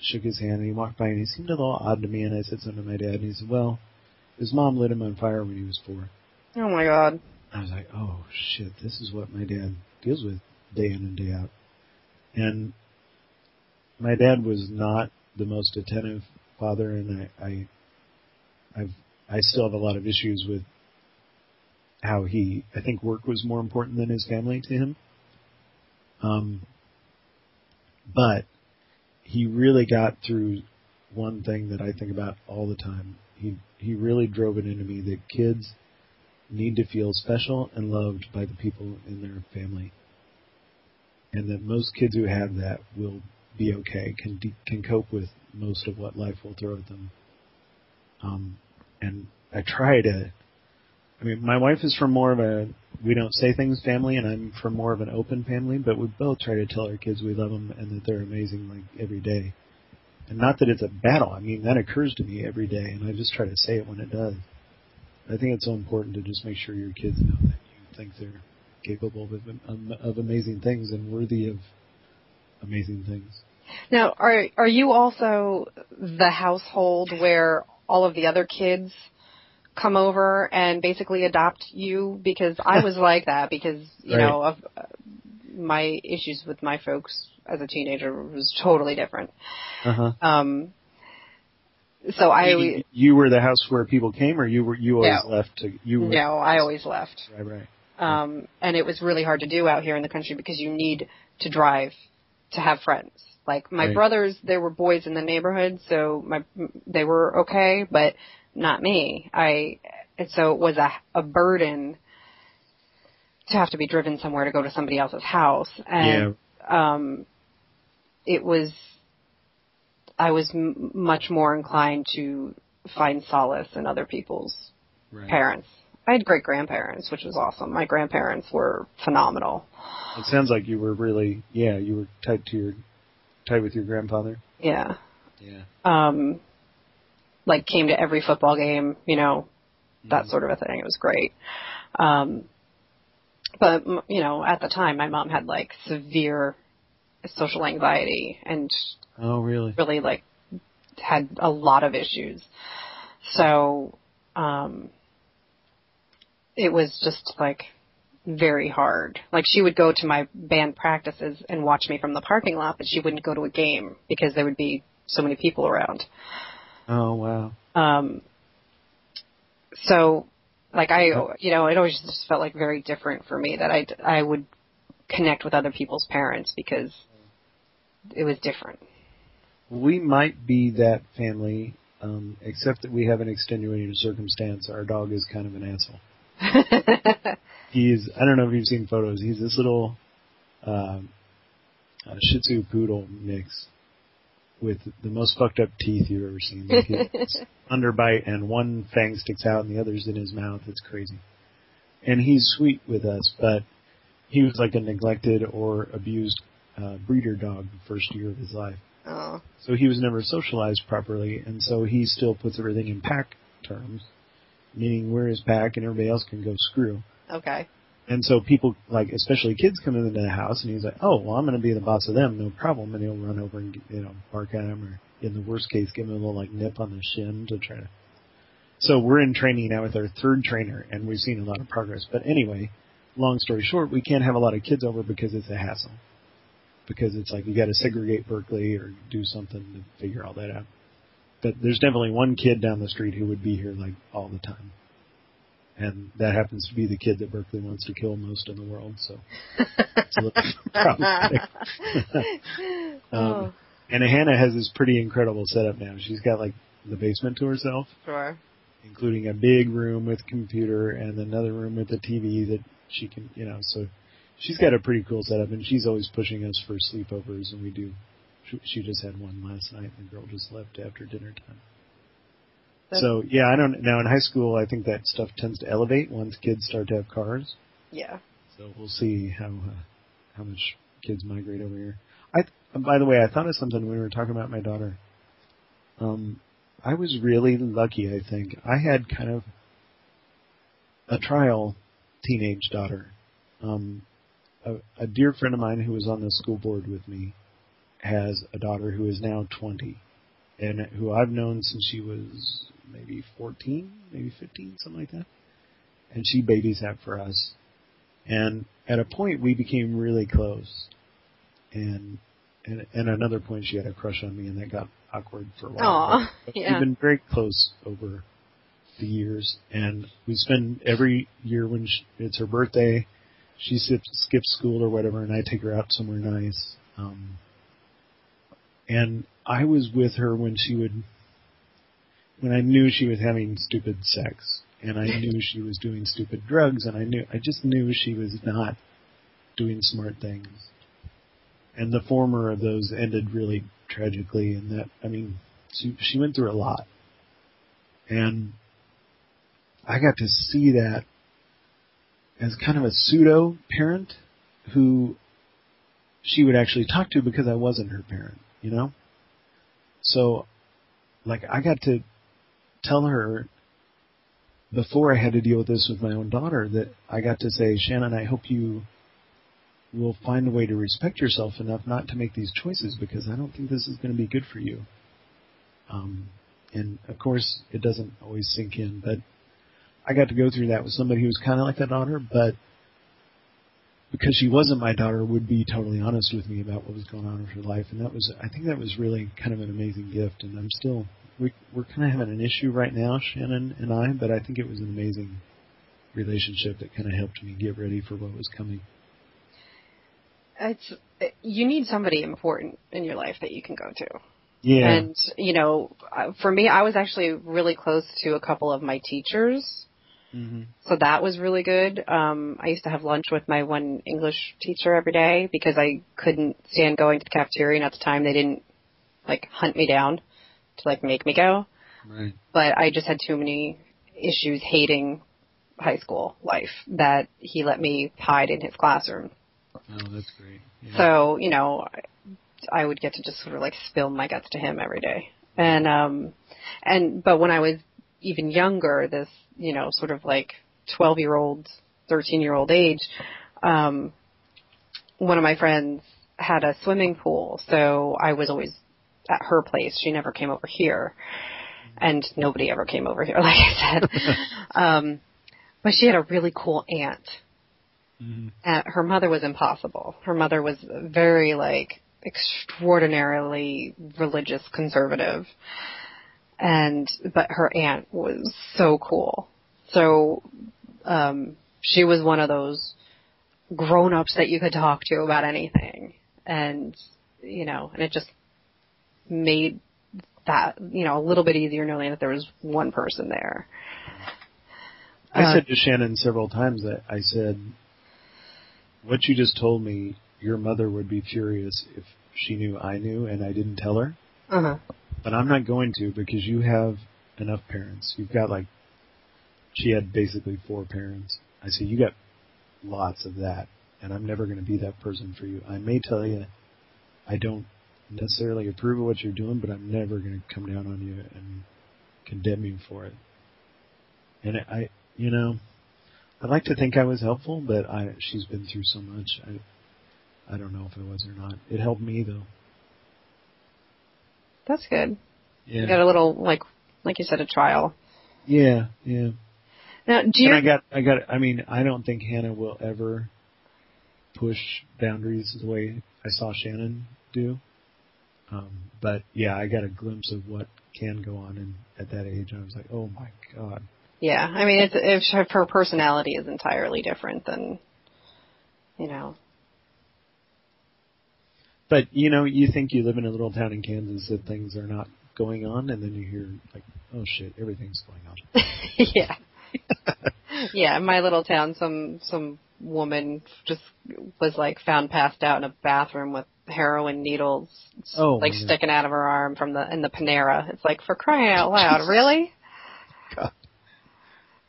[0.00, 2.22] shook his hand, and he walked by, and he seemed a little odd to me,
[2.22, 3.78] and I said something to my dad, and he said, "Well,
[4.38, 6.10] his mom lit him on fire when he was four.
[6.56, 7.20] oh my god,
[7.52, 10.40] I was like, oh shit, this is what my dad deals with
[10.74, 11.50] day in and day out.
[12.38, 12.72] And
[13.98, 16.22] my dad was not the most attentive
[16.58, 17.68] father, and I, I,
[18.76, 18.90] I've,
[19.28, 20.62] I still have a lot of issues with
[22.00, 22.64] how he.
[22.76, 24.96] I think work was more important than his family to him.
[26.22, 26.62] Um,
[28.14, 28.44] but
[29.22, 30.62] he really got through
[31.14, 33.16] one thing that I think about all the time.
[33.36, 35.72] He he really drove it into me that kids
[36.50, 39.92] need to feel special and loved by the people in their family,
[41.38, 43.22] and that most kids who have that will
[43.56, 47.10] be okay, can can cope with most of what life will throw at them.
[48.22, 48.58] Um,
[49.00, 50.32] and I try to.
[51.20, 52.68] I mean, my wife is from more of a
[53.04, 55.78] we don't say things family, and I'm from more of an open family.
[55.78, 58.68] But we both try to tell our kids we love them and that they're amazing,
[58.68, 59.54] like every day.
[60.28, 61.30] And not that it's a battle.
[61.30, 63.86] I mean, that occurs to me every day, and I just try to say it
[63.86, 64.34] when it does.
[65.26, 68.12] I think it's so important to just make sure your kids know that you think
[68.18, 68.42] they're
[68.84, 69.32] capable of,
[69.68, 71.56] um, of amazing things and worthy of
[72.62, 73.42] amazing things.
[73.90, 78.92] Now, are are you also the household where all of the other kids
[79.80, 82.20] come over and basically adopt you?
[82.22, 84.26] Because I was like that because you Right.
[84.26, 84.82] know of uh,
[85.54, 89.30] my issues with my folks as a teenager was totally different.
[89.84, 90.12] Uh huh.
[90.22, 90.72] Um,
[92.10, 95.24] so I always, you were the house where people came, or you were you always
[95.24, 95.28] No.
[95.30, 97.20] left to you were no, I always left.
[97.36, 97.66] right right
[97.98, 100.70] Um, and it was really hard to do out here in the country because you
[100.70, 101.08] need
[101.40, 101.92] to drive
[102.52, 103.10] to have friends.
[103.46, 103.94] Like my Right.
[103.94, 106.44] brothers, there were boys in the neighborhood, so my
[106.86, 108.14] they were okay, but
[108.54, 109.30] not me.
[109.32, 109.80] I
[110.18, 111.96] and so it was a a burden
[113.48, 116.36] to have to be driven somewhere to go to somebody else's house, and
[116.68, 117.26] um,
[118.26, 118.72] it was.
[120.18, 122.54] I was m- much more inclined to
[122.96, 124.72] find solace in other people's
[125.12, 125.28] right.
[125.28, 125.68] parents.
[126.08, 127.70] I had great grandparents, which was awesome.
[127.70, 129.66] My grandparents were phenomenal.
[130.16, 132.72] It sounds like you were really yeah you were tight to your
[133.46, 134.38] tight with your grandfather.
[134.58, 134.96] Yeah.
[135.38, 135.62] Yeah.
[135.84, 136.40] Um
[137.44, 139.48] like came to every football game, you know,
[140.04, 140.30] that Mhm.
[140.30, 140.78] sort of a thing.
[140.78, 141.34] It was great.
[141.98, 142.48] Um
[143.60, 146.56] but m- you know, at the time my mom had like severe
[147.26, 148.70] social anxiety and
[149.18, 149.74] Oh really?
[149.76, 150.22] really like
[150.96, 152.42] had a lot of issues.
[153.32, 153.98] So,
[154.36, 154.90] um,
[156.58, 157.62] it was just like
[158.26, 159.20] very hard.
[159.32, 162.76] Like she would go to my band practices and watch me from the parking lot,
[162.76, 166.04] but she wouldn't go to a game because there would be so many people around.
[166.88, 167.52] Oh wow.
[167.76, 168.22] Um,
[169.84, 170.26] so
[170.74, 171.04] like I,
[171.38, 174.44] you know, it always just felt like very different for me that I, I would
[175.08, 176.92] connect with other people's parents because
[178.16, 178.80] it was different.
[179.70, 184.68] We might be that family, um, except that we have an extenuating circumstance.
[184.68, 186.00] Our dog is kind of an asshole.
[187.70, 189.20] He's, I don't know if you've seen photos.
[189.20, 189.96] He's this little,
[190.64, 191.10] um,
[192.08, 193.66] uh, Shih Tzu poodle mix
[194.60, 196.68] with the most fucked up teeth you've ever seen.
[196.68, 200.62] Like his underbite and one fang sticks out and the other's in his mouth.
[200.66, 201.18] It's crazy.
[202.06, 203.62] And he's sweet with us, but
[204.28, 206.40] he was like a neglected or abused
[206.76, 208.76] uh, breeder dog the first year of his life.
[209.06, 209.42] oh.
[209.66, 214.02] So he was never socialized properly, and so he still puts everything in pack terms,
[214.78, 217.02] meaning we're his pack and everybody else can go screw.
[217.30, 217.68] Okay.
[218.08, 221.36] And so people, like especially kids, come into the house, and he's like, "Oh, well,
[221.36, 223.78] I'm going to be the boss of them, no problem." And he'll run over and
[223.90, 226.50] you know bark at him, or in the worst case, give him a little like
[226.50, 227.88] nip on the shin to try to.
[228.78, 231.68] So we're in training now with our third trainer, and we've seen a lot of
[231.68, 232.06] progress.
[232.10, 232.70] But anyway,
[233.16, 235.90] long story short, we can't have a lot of kids over because it's a hassle.
[236.86, 240.50] Because it's like you got to segregate Berkeley or do something to figure all that
[240.50, 240.64] out.
[241.42, 244.38] But there's definitely one kid down the street who would be here like all the
[244.38, 244.72] time.
[245.76, 248.64] And that happens to be the kid that Berkeley wants to kill most in the
[248.64, 249.16] world, so
[249.58, 251.40] it's a little problematic.
[253.12, 253.52] um, oh,
[253.88, 255.94] and Hannah has this pretty incredible setup now.
[256.00, 258.36] She's got like the basement to herself, sure.
[258.84, 263.30] including a big room with computer and another room with a TV that she can,
[263.36, 263.86] you know, so
[264.38, 267.70] she's got a pretty cool setup and she's always pushing us for sleepovers and we
[267.70, 267.92] do.
[268.64, 271.60] She, just had one last night and the girl just left after dinner time.
[272.90, 275.68] That's- So yeah, I don't, now in high school I think that stuff tends to
[275.68, 277.54] elevate once kids start to have cars.
[277.90, 278.18] Yeah.
[278.56, 279.82] So we'll see how, uh,
[280.34, 281.96] how much kids migrate over here.
[282.34, 282.40] I,
[282.78, 284.96] by the way, I thought of something when we were talking about my daughter.
[286.00, 286.40] Um,
[286.84, 288.58] I was really lucky, I think.
[288.64, 289.42] I had kind of
[291.08, 291.74] a trial
[292.24, 293.06] teenage daughter.
[293.62, 294.02] Um,
[294.64, 297.34] a, a dear friend of mine who was on the school board with me
[298.00, 299.96] has a daughter who is now 20
[300.58, 305.26] and who I've known since she was maybe 14, maybe 15, something like that.
[306.12, 307.52] And she babysat for us.
[308.26, 310.88] And at a point we became really close.
[311.72, 312.18] And
[312.64, 315.68] and at another point she had a crush on me and that got awkward for
[315.68, 315.88] a while.
[315.88, 316.72] Aw, But yeah.
[316.72, 318.24] We've been very close over
[318.98, 323.06] the years and we spend every year when she, it's her birthday,
[323.56, 326.74] she skips, skips school or whatever and I take her out somewhere nice.
[326.96, 327.38] Um,
[328.88, 331.02] and I was with her when she would,
[332.40, 336.42] when I knew she was having stupid sex and I knew she was doing stupid
[336.46, 338.76] drugs and I knew, I just knew she was not
[339.56, 340.48] doing smart things.
[341.76, 345.38] And the former of those ended really tragically in that, I mean,
[345.72, 346.86] she, she went through a lot.
[348.08, 348.52] And
[349.86, 351.04] I got to see that
[352.40, 354.14] as kind of a pseudo parent
[354.74, 355.16] who
[356.22, 358.92] she would actually talk to because I wasn't her parent, you know?
[360.02, 360.46] So,
[361.24, 362.00] like, I got to
[362.82, 363.48] tell her
[364.72, 367.50] before I had to deal with this with my own daughter that I got to
[367.50, 368.82] say, Shannon, I hope you
[369.92, 373.36] will find a way to respect yourself enough not to make these choices because I
[373.36, 374.82] don't think this is going to be good for you.
[375.90, 376.28] Um,
[376.74, 379.18] and of course, it doesn't always sink in, but
[380.06, 382.20] I got to go through that with somebody who was kind of like that daughter,
[382.20, 382.54] but
[384.10, 387.26] because she wasn't my daughter, would be totally honest with me about what was going
[387.26, 389.70] on in her life, and that was, I think that was really kind of an
[389.70, 391.06] amazing gift, and I'm still,
[391.38, 394.58] we, we're kind of having an issue right now, Shannon and I, but I think
[394.58, 395.36] it was an amazing
[396.14, 398.80] relationship that kind of helped me get ready for what was coming.
[400.60, 400.92] It's
[401.42, 404.06] you need somebody important in your life that you can go to.
[404.62, 404.88] Yeah.
[404.88, 408.82] And you know, uh, for me, I was actually really close to a couple of
[408.82, 409.86] my teachers,
[410.32, 412.02] hmm so that was really good.
[412.08, 416.02] Um, I used to have lunch with my one English teacher every day because I
[416.16, 418.62] couldn't stand going to the cafeteria, and at the time they didn't
[419.26, 420.18] like hunt me down
[420.78, 421.66] to like make me go.
[422.08, 422.32] Right.
[422.52, 423.78] But I just had too many
[424.14, 425.20] issues hating
[425.78, 429.30] high school life that he let me hide in his classroom.
[429.74, 430.60] Oh, that's great.
[430.82, 430.96] Yeah.
[430.96, 431.86] So, you know,
[432.72, 435.30] I would get to just sort of like spill my guts to him every day.
[435.56, 436.32] And, um,
[436.82, 437.76] and, but when I was
[438.20, 440.52] even younger, this, you know, sort of like
[440.96, 441.68] 12 year old,
[442.08, 443.00] 13 year old age,
[443.62, 444.12] um,
[445.18, 446.02] one of my friends
[446.36, 447.60] had a swimming pool.
[447.68, 448.72] So I was always
[449.28, 449.98] at her place.
[450.02, 451.14] She never came over here.
[452.00, 454.10] And nobody ever came over here, like I said.
[454.74, 455.20] um,
[455.82, 457.26] but she had a really cool aunt
[458.22, 458.50] Mhm.
[458.64, 460.16] uh, her mother was impossible.
[460.24, 465.46] Her mother was very like extraordinarily religious conservative.
[466.58, 469.48] And but her aunt was so cool.
[469.90, 470.42] So
[471.04, 472.94] um she was one of those
[473.74, 476.14] grown-ups that you could talk to about anything.
[476.46, 476.96] And,
[477.42, 478.26] you know, and it just
[479.28, 479.80] made
[480.46, 483.68] that, you know, a little bit easier knowing that there was one person there.
[485.34, 487.60] I Uh, said to Shannon several times that I said,
[489.02, 493.26] what you just told me, your mother would be furious if she knew I knew
[493.26, 494.16] and I didn't tell her.
[494.48, 494.76] Uh-huh.
[495.22, 496.96] But I'm not going to because you have
[497.38, 498.14] enough parents.
[498.16, 498.66] You've got like,
[499.74, 501.38] she had basically four parents.
[501.62, 502.12] I said, you got
[502.84, 503.68] lots of that
[504.00, 505.62] and I'm never going to be that person for you.
[505.68, 506.46] I may tell you
[507.26, 507.66] I don't
[508.10, 511.24] necessarily approve of what you're doing, but I'm never going to come down on you
[511.34, 511.62] and
[512.26, 513.14] condemn you for it.
[514.42, 515.56] And I, you know,
[516.40, 519.26] I'd like to think I was helpful, but I, she's been through so much.
[519.44, 521.54] I, I don't know if it was or not.
[521.70, 522.44] It helped me though.
[524.68, 525.16] That's good.
[525.66, 525.82] Yeah.
[525.82, 526.62] You got a little, like,
[527.04, 527.94] like you said, a trial.
[528.46, 529.30] yeah, yeah.
[530.06, 532.78] Now, do you, And I got, I got, I mean, I don't think Hannah will
[532.80, 533.28] ever
[534.34, 534.58] push
[535.00, 537.58] boundaries the way I saw Shannon do.
[538.50, 542.26] Um, but yeah, I got a glimpse of what can go on, and at that
[542.26, 543.82] age, I was like, oh my god.
[544.20, 547.78] yeah, I mean, it's, if her personality is entirely different than,
[548.98, 549.36] you know,
[551.88, 554.76] But you know, you think you live in a little town in Kansas that things
[554.76, 558.62] are not going on, and then you hear like, oh shit, everything's going on.
[559.14, 559.34] yeah.
[560.72, 563.80] yeah, in my little town, some some woman just
[564.40, 567.68] was like found passed out in a bathroom with heroin needles,
[568.16, 568.60] Oh, like God.
[568.64, 570.70] sticking out of her arm from the in the Panera.
[570.72, 572.52] It's like for crying out loud, really?
[573.36, 573.52] God.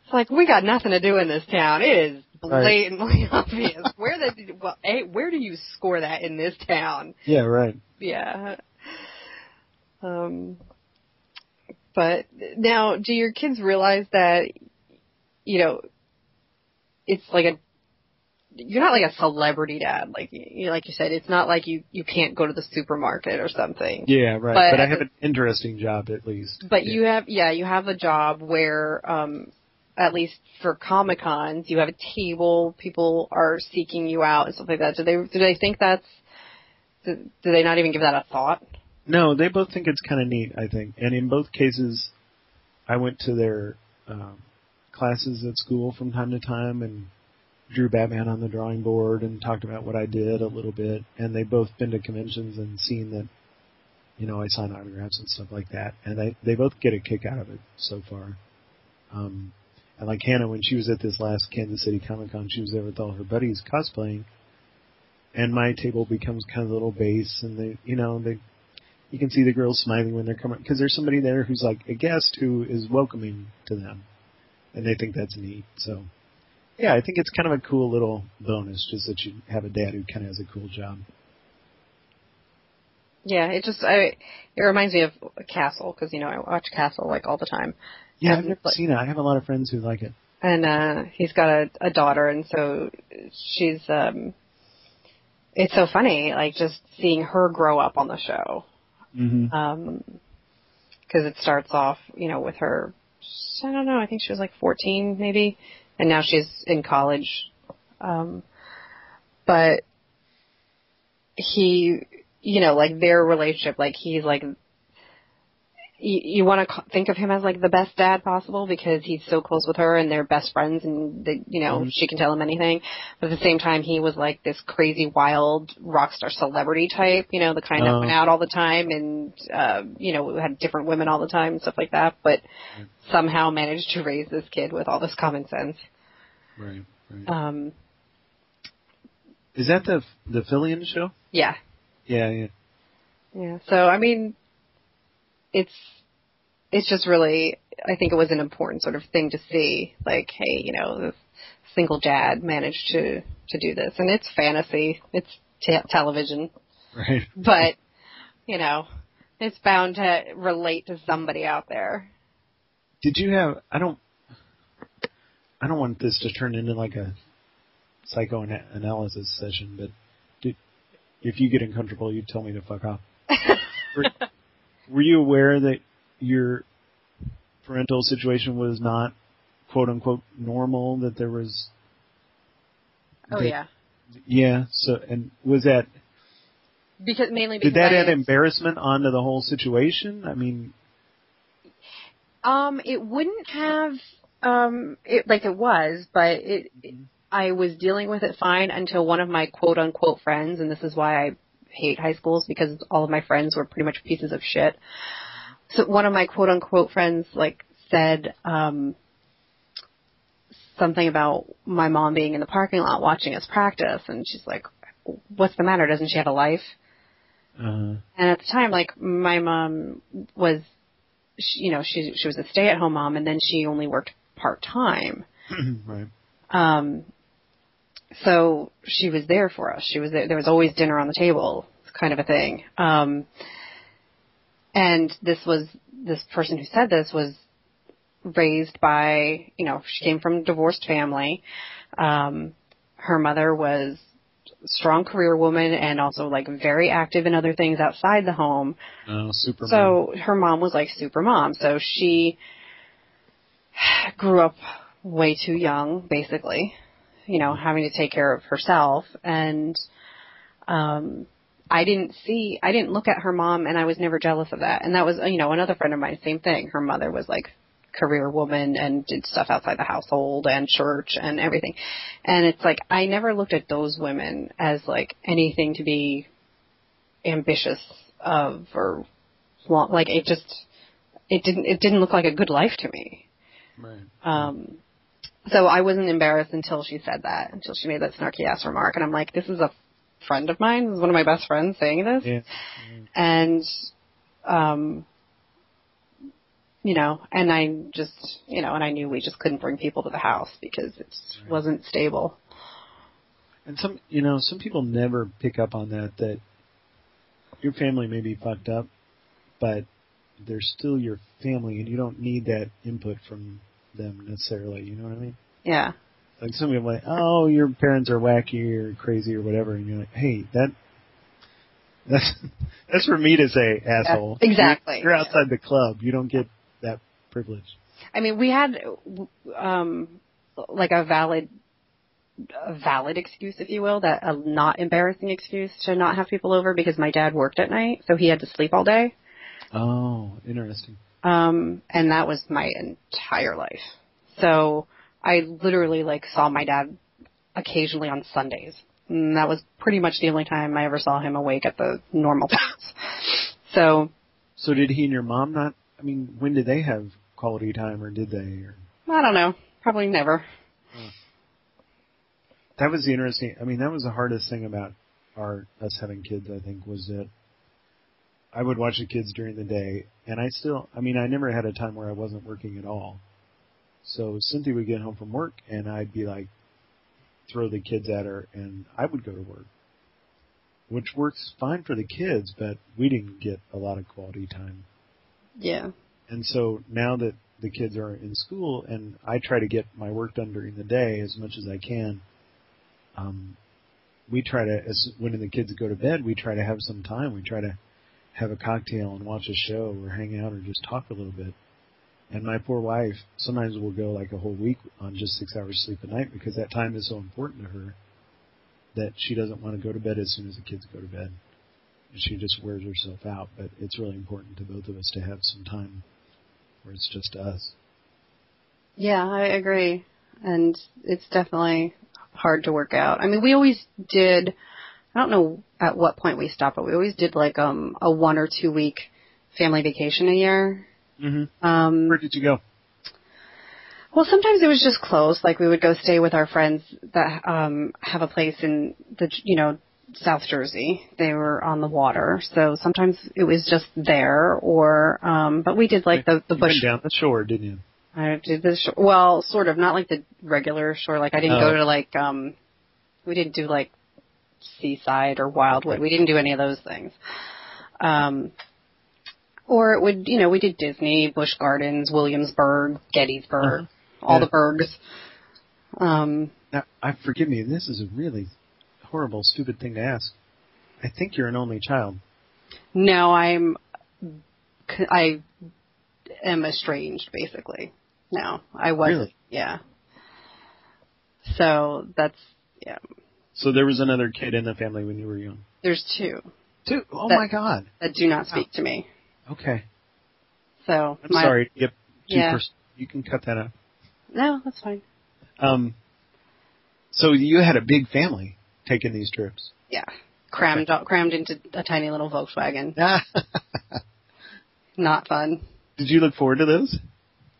[0.05, 1.81] It's like we got nothing to do in this town.
[1.81, 2.61] It is Right.
[2.61, 3.91] blatantly obvious.
[3.97, 7.15] Where the well, a, where do you score that in this town?
[7.25, 7.77] Yeah, right.
[7.99, 8.55] Yeah.
[10.01, 10.57] Um,
[11.93, 12.25] but
[12.57, 14.51] now, do your kids realize that,
[15.43, 15.81] you know,
[17.05, 17.59] it's like a,
[18.55, 21.11] you're not like a celebrity dad, like you, like you said.
[21.11, 24.05] It's not like you you can't go to the supermarket or something.
[24.07, 24.53] Yeah, right.
[24.53, 26.65] But But, I have an interesting job at least.
[26.69, 26.93] But yeah.
[26.93, 29.51] you have, yeah, you have a job where, um,
[29.99, 32.73] at least for Comic Cons, you have a table.
[32.77, 34.95] People are seeking you out and stuff like that.
[34.95, 36.05] Do they do they think that's
[37.05, 38.63] do, do they not even give that a thought?
[39.05, 40.53] No, they both think it's kind of neat.
[40.57, 42.09] I think, and in both cases,
[42.87, 43.75] I went to their
[44.07, 44.41] um,
[44.93, 47.07] classes at school from time to time and
[47.73, 51.03] drew Batman on the drawing board and talked about what I did a little bit.
[51.17, 53.27] And they both been to conventions and seen that,
[54.17, 55.93] you know, I sign autographs and stuff like that.
[56.05, 58.37] And they they both get a kick out of it so far.
[59.11, 59.53] Um,
[59.99, 62.71] and like Hannah, when she was at this last Kansas City Comic Con, she was
[62.71, 64.23] there with all her buddies cosplaying.
[65.35, 68.39] And my table becomes kind of a little base, and they, you know, they
[69.11, 71.79] you can see the girls smiling when they're coming because there's somebody there who's like
[71.87, 74.03] a guest who is welcoming to them,
[74.73, 75.65] and they think that's neat.
[75.77, 76.03] So,
[76.77, 79.69] yeah, I think it's kind of a cool little bonus just that you have a
[79.69, 80.99] dad who kind of has a cool job.
[83.25, 84.15] Yeah, it just I
[84.55, 85.11] it reminds me of
[85.47, 87.73] Castle because you know I watch Castle like all the time.
[88.19, 88.95] Yeah, I've never like- seen it.
[88.95, 90.11] I have a lot of friends who like it.
[90.41, 92.89] and uh he's got a, a daughter and so
[93.55, 94.33] she's um
[95.53, 98.63] it's so funny like just seeing her grow up on the show
[99.17, 99.51] Mm-hmm.
[99.53, 100.03] um
[101.01, 102.93] because it starts off you know with her
[103.63, 105.57] i don't know i think she was like 14 maybe
[105.97, 107.49] and now she's in college
[107.99, 108.43] um
[109.47, 109.81] but
[111.35, 112.01] he
[112.41, 114.43] you know like their relationship like he's like
[115.99, 119.23] you, you want to think of him as like the best dad possible because he's
[119.27, 121.89] so close with her and they're best friends and they, you know Mhm.
[121.91, 122.81] she can tell him anything.
[123.19, 127.27] But at the same time, he was like this crazy, wild rock star celebrity type,
[127.31, 127.99] you know, the kind that Oh.
[127.99, 131.53] went out all the time and uh, you know had different women all the time
[131.53, 132.15] and stuff like that.
[132.23, 132.41] But
[133.11, 135.77] somehow managed to raise this kid with all this common sense.
[136.57, 137.27] Right, right.
[137.29, 137.71] Um,
[139.55, 141.11] Is that the the Fillion show?
[141.31, 141.55] yeah,
[142.05, 142.47] Yeah, yeah.
[143.33, 143.57] Yeah.
[143.67, 144.35] So I mean,
[145.53, 145.73] it's
[146.71, 149.95] it's just really I think it was an important sort of thing to see.
[150.05, 151.15] Like, hey, you know, this
[151.75, 155.29] single dad managed to to do this, and it's fantasy, it's
[155.61, 156.49] te- television,
[156.95, 157.23] Right.
[157.35, 157.75] but
[158.45, 158.87] you know,
[159.39, 162.09] it's bound to relate to somebody out there.
[163.01, 163.61] Did you have?
[163.71, 163.97] I don't.
[165.61, 167.13] I don't want this to turn into like a
[168.05, 169.89] psychoanalysis session, but
[170.41, 170.55] did,
[171.21, 173.01] if you get uncomfortable, you tell me to fuck off.
[173.97, 174.05] Were,
[174.89, 175.79] were you aware that
[176.19, 176.63] your
[177.65, 179.13] parental situation was not
[179.71, 180.97] quote unquote normal?
[180.97, 181.69] That there was.
[183.31, 183.65] Oh that- yeah,
[184.25, 184.65] Yeah.
[184.71, 185.87] So, and was that
[187.03, 190.25] because mainly because did that I, add embarrassment onto the whole situation?
[190.25, 190.73] I mean,
[192.43, 193.93] Um, it wouldn't have
[194.41, 196.95] um it like it was, but it, it
[197.31, 200.83] I was dealing with it fine until one of my quote unquote friends, and this
[200.83, 201.31] is why I
[201.69, 204.77] hate high schools because all of my friends were pretty much pieces of shit.
[205.71, 208.95] So one of my quote unquote friends like said um
[210.77, 214.01] something about my mom being in the parking lot watching us practice.
[214.07, 214.65] And she's like
[215.35, 215.87] what's the matter?
[215.87, 216.61] Doesn't she have a life?
[217.59, 220.01] Uh, and at the time like my mom
[220.35, 220.61] was
[221.37, 223.87] she, you know she she was a stay at home mom and then she only
[223.87, 225.25] worked part time
[225.85, 226.07] right.
[226.51, 227.03] um,
[228.23, 229.83] so she was there for us.
[229.83, 230.27] She was there.
[230.27, 231.65] There was always dinner on the table,
[231.97, 232.63] kind of a thing.
[232.77, 233.25] Um,
[234.73, 237.35] and this was this person who said this was
[238.23, 241.43] raised by you know she came from a divorced family.
[241.97, 242.53] Um,
[242.95, 243.97] her mother was
[244.65, 248.75] strong career woman and also like very active in other things outside the home.
[249.07, 249.65] Oh, super.
[249.67, 251.53] So her mom was like super mom.
[251.53, 252.37] So she
[254.17, 254.55] grew up
[255.03, 256.73] way too young, basically,
[257.29, 259.05] you know, having to take care of herself.
[259.23, 259.75] And,
[260.67, 261.27] um,
[261.71, 264.61] I didn't see, I didn't look at her mom and I was never jealous of
[264.61, 264.83] that.
[264.83, 266.69] And that was, you know, another friend of mine, same thing.
[266.69, 267.51] Her mother was like
[267.93, 271.75] career woman and did stuff outside the household and church and everything.
[272.25, 276.27] And it's like, I never looked at those women as like anything to be
[277.23, 277.79] ambitious
[278.19, 279.05] of or
[279.67, 280.65] want, like it just,
[281.29, 283.27] it didn't, it didn't look like a good life to me.
[283.77, 283.99] Right.
[284.23, 284.77] Um,
[285.51, 288.95] so I wasn't embarrassed until she said that, until she made that snarky ass remark,
[288.95, 289.71] and I'm like, this is a
[290.27, 292.41] friend of mine, this is one of my best friends saying this, Yeah.
[293.15, 293.63] and,
[294.45, 295.05] um,
[296.83, 298.13] you know, and I just,
[298.47, 301.13] you know, and I knew we just couldn't bring people to the house because it
[301.41, 301.51] Right.
[301.51, 302.37] wasn't stable.
[303.65, 306.17] And some, you know, some people never pick up on that.
[306.17, 306.39] That
[307.61, 308.87] your family may be fucked up,
[309.59, 309.85] but
[310.39, 313.59] they're still your family, and you don't need that input from
[313.95, 314.81] them necessarily.
[314.83, 315.37] You know what I mean?
[315.63, 315.91] Yeah,
[316.41, 319.87] Like some people are like, oh, your parents are wacky or crazy or whatever, and
[319.87, 320.71] you're like, hey, that.
[322.09, 322.33] That's
[322.91, 324.37] that's for me to say, asshole.
[324.41, 324.95] exactly.
[324.95, 325.97] You're, you're outside the club.
[326.01, 326.47] You don't get
[326.81, 326.99] that
[327.31, 327.77] privilege.
[328.13, 328.81] I mean, we had,
[329.55, 330.07] um,
[330.67, 331.49] like a valid,
[332.65, 336.53] a valid excuse, if you will, that a not embarrassing excuse to not have people
[336.53, 339.13] over because my dad worked at night, so he had to sleep all day.
[339.73, 340.97] Oh, interesting.
[341.23, 343.81] Um, and that was my entire life.
[344.39, 344.87] So
[345.23, 346.97] I literally like saw my dad
[347.55, 348.75] occasionally on Sundays.
[349.09, 352.01] And that was pretty much the only time I ever saw him awake at the
[352.13, 352.93] normal times.
[353.73, 354.09] So
[354.55, 355.73] So did he and your mom not?
[355.99, 358.37] I mean, when did they have quality time, or did they?
[358.63, 358.75] Or
[359.11, 359.55] I don't know.
[359.81, 360.43] Probably never.
[362.77, 363.55] that was the interesting.
[363.59, 364.93] I mean, that was the hardest thing about
[365.35, 366.47] our us having kids.
[366.49, 367.27] I think was that
[368.51, 370.89] I would watch the kids during the day, and I still.
[370.95, 373.19] I mean, I never had a time where I wasn't working at all.
[374.03, 376.47] So Cynthia would get home from work, and I'd be like,
[377.51, 379.65] throw the kids at her, and I would go to work,
[380.89, 384.85] which works fine for the kids, but we didn't get a lot of quality time.
[385.57, 385.91] Yeah.
[386.29, 390.11] And so now that the kids are in school and I try to get my
[390.11, 392.21] work done during the day as much as I can,
[393.17, 393.57] um,
[394.31, 397.03] we try to, as when the kids go to bed, we try to have some
[397.03, 397.33] time.
[397.33, 397.77] We try to
[398.39, 401.31] have a cocktail and watch a show or hang out or just talk a little
[401.31, 401.53] bit.
[402.31, 405.83] And my poor wife sometimes will go like a whole week on just six hours
[405.85, 407.95] sleep a night because that time is so important to her
[408.95, 411.07] that she doesn't want to go to bed as soon as the kids go to
[411.07, 411.31] bed.
[412.11, 413.49] And she just wears herself out.
[413.57, 416.03] But it's really important to both of us to have some time
[416.83, 417.71] where it's just us.
[418.95, 420.05] Yeah, I agree.
[420.43, 421.95] And it's definitely
[422.33, 423.21] hard to work out.
[423.21, 424.53] I mean, we always did,
[425.15, 428.11] I don't know at what point we stopped, but we always did like um a
[428.11, 428.97] one or two week
[429.57, 430.85] family vacation a year.
[431.23, 431.65] Mm-hmm.
[431.65, 432.59] Um Where did you go?
[434.13, 435.39] well, sometimes it was just close.
[435.43, 436.81] Like we would go stay with our friends
[437.13, 439.77] that um have a place in the you know
[440.15, 441.03] South Jersey.
[441.17, 444.55] They were on the water, so sometimes it was just there.
[444.55, 447.65] Or um but we did like the the You bush went down the shore, didn't
[447.67, 447.77] you?
[448.15, 451.19] I did the sh- well, sort of, not like the regular shore.
[451.19, 451.69] Like I didn't Oh.
[451.69, 452.55] go to like, um,
[453.25, 453.91] we didn't do like
[454.81, 455.99] Seaside or Wildwood.
[455.99, 457.11] We didn't do any of those things.
[458.01, 458.51] Um,
[459.67, 463.87] or it would, you know, we did Disney, Busch Gardens, Williamsburg, Gettysburg,
[464.21, 464.45] all Yeah.
[464.45, 464.95] the burgs.
[465.97, 467.61] Um, Now, I forgive me.
[467.63, 468.47] This is a really
[469.03, 470.33] horrible, stupid thing to ask.
[471.03, 472.17] I think you're an only child.
[472.93, 473.77] no, I'm,
[475.09, 475.41] I
[476.43, 477.91] am estranged, basically.
[478.31, 479.17] No, I wasn't.
[479.19, 479.35] Really?
[479.49, 479.79] Yeah.
[481.55, 482.37] So that's,
[482.85, 482.97] yeah.
[483.59, 485.59] So there was another kid in the family when you were young.
[485.83, 486.41] There's two.
[486.87, 487.01] Two.
[487.11, 487.87] Oh That- my God.
[487.99, 489.05] that do not speak to me.
[489.51, 489.83] Okay.
[490.85, 491.71] So I'm my, sorry.
[491.75, 491.93] Yep.
[492.27, 492.53] Yeah.
[492.53, 493.71] pers- you can cut that out.
[494.33, 495.01] No, that's fine.
[495.59, 495.93] Um.
[497.11, 498.55] So you had a big family
[498.87, 499.71] taking these trips.
[499.89, 500.05] Yeah,
[500.51, 502.95] crammed crammed into a tiny little Volkswagen.
[504.97, 505.61] Not fun.
[505.97, 506.97] Did you look forward to those?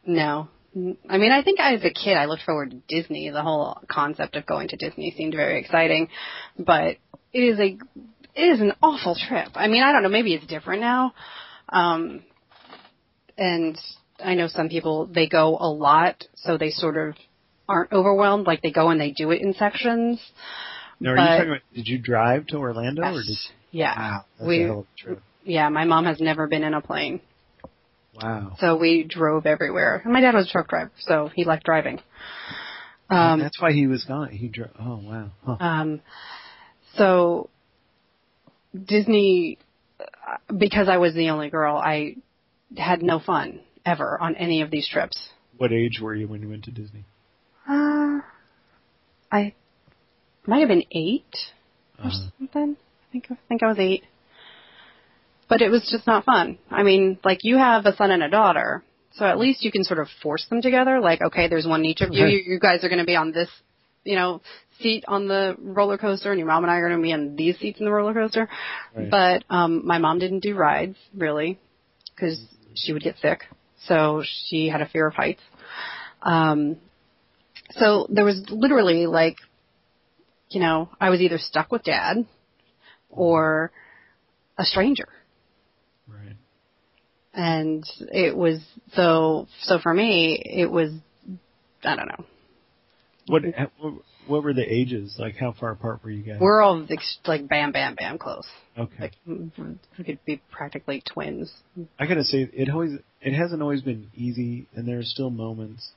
[0.05, 0.47] No.
[0.75, 3.29] I mean, I think as a kid, I looked forward to Disney.
[3.29, 6.09] The whole concept of going to Disney seemed very exciting,
[6.57, 6.97] but
[7.33, 7.77] it is a,
[8.35, 9.49] it is an awful trip.
[9.55, 11.13] I mean, I don't know, maybe it's different now.
[11.69, 12.23] Um,
[13.37, 13.77] and
[14.23, 17.15] I know some people, they go a lot, so they sort of
[17.67, 20.19] aren't overwhelmed, like they go and they do it in sections.
[20.99, 21.61] No, are But- you talking about?
[21.73, 23.37] Did you drive to Orlando or did?
[23.71, 23.95] Yeah.
[23.97, 25.21] Wow, that's we, a hell of a trip.
[25.45, 27.21] yeah, my mom has never been in a plane.
[28.13, 28.55] Wow.
[28.59, 30.01] So we drove everywhere.
[30.03, 31.99] And my dad was a truck driver, so he liked driving.
[33.09, 34.29] Um, that's why he was gone.
[34.29, 34.71] He drove.
[34.79, 35.31] Oh wow.
[35.45, 35.57] Huh.
[35.59, 36.01] um,
[36.95, 37.49] so
[38.75, 39.57] Disney,
[39.99, 42.17] uh, because I was the only girl, I
[42.77, 45.29] had no fun ever on any of these trips.
[45.57, 47.03] What age were you when you went to Disney?
[47.67, 48.19] Uh,
[49.31, 49.53] I
[50.45, 51.35] might have been eight
[52.03, 52.77] or Uh, something.
[52.77, 54.03] I think I think I was eight.
[55.49, 56.59] But it was just not fun.
[56.69, 58.83] I mean, like you have a son and a daughter,
[59.13, 60.99] so at least you can sort of force them together.
[60.99, 62.23] Like, okay, there's one each of you.
[62.23, 62.33] Right.
[62.33, 63.49] You, you guys are going to be on this,
[64.03, 64.41] you know,
[64.79, 67.35] seat on the roller coaster, and your mom and I are going to be on
[67.35, 68.47] these seats in the roller coaster.
[68.95, 69.09] Right.
[69.09, 71.57] But um, my mom didn't do rides really,
[72.15, 72.39] because
[72.75, 73.41] she would get sick.
[73.85, 75.41] So she had a fear of heights.
[76.21, 76.77] Um,
[77.71, 79.37] so there was literally like,
[80.49, 82.25] you know, I was either stuck with dad
[83.09, 83.71] or
[84.57, 85.07] a stranger.
[87.33, 88.59] And it was
[88.93, 90.91] so, so for me, it was,
[91.83, 92.25] I don't know.
[93.27, 93.43] What
[94.27, 95.15] what- were the ages?
[95.19, 96.37] Like how far apart were you guys?
[96.39, 96.85] We're all
[97.25, 98.47] like bam, bam, bam close.
[98.77, 99.11] okay.
[99.27, 99.39] Like
[99.97, 101.51] we could be practically twins.
[101.99, 105.91] I gotta say, it always it hasn't always been easy, and there are still moments.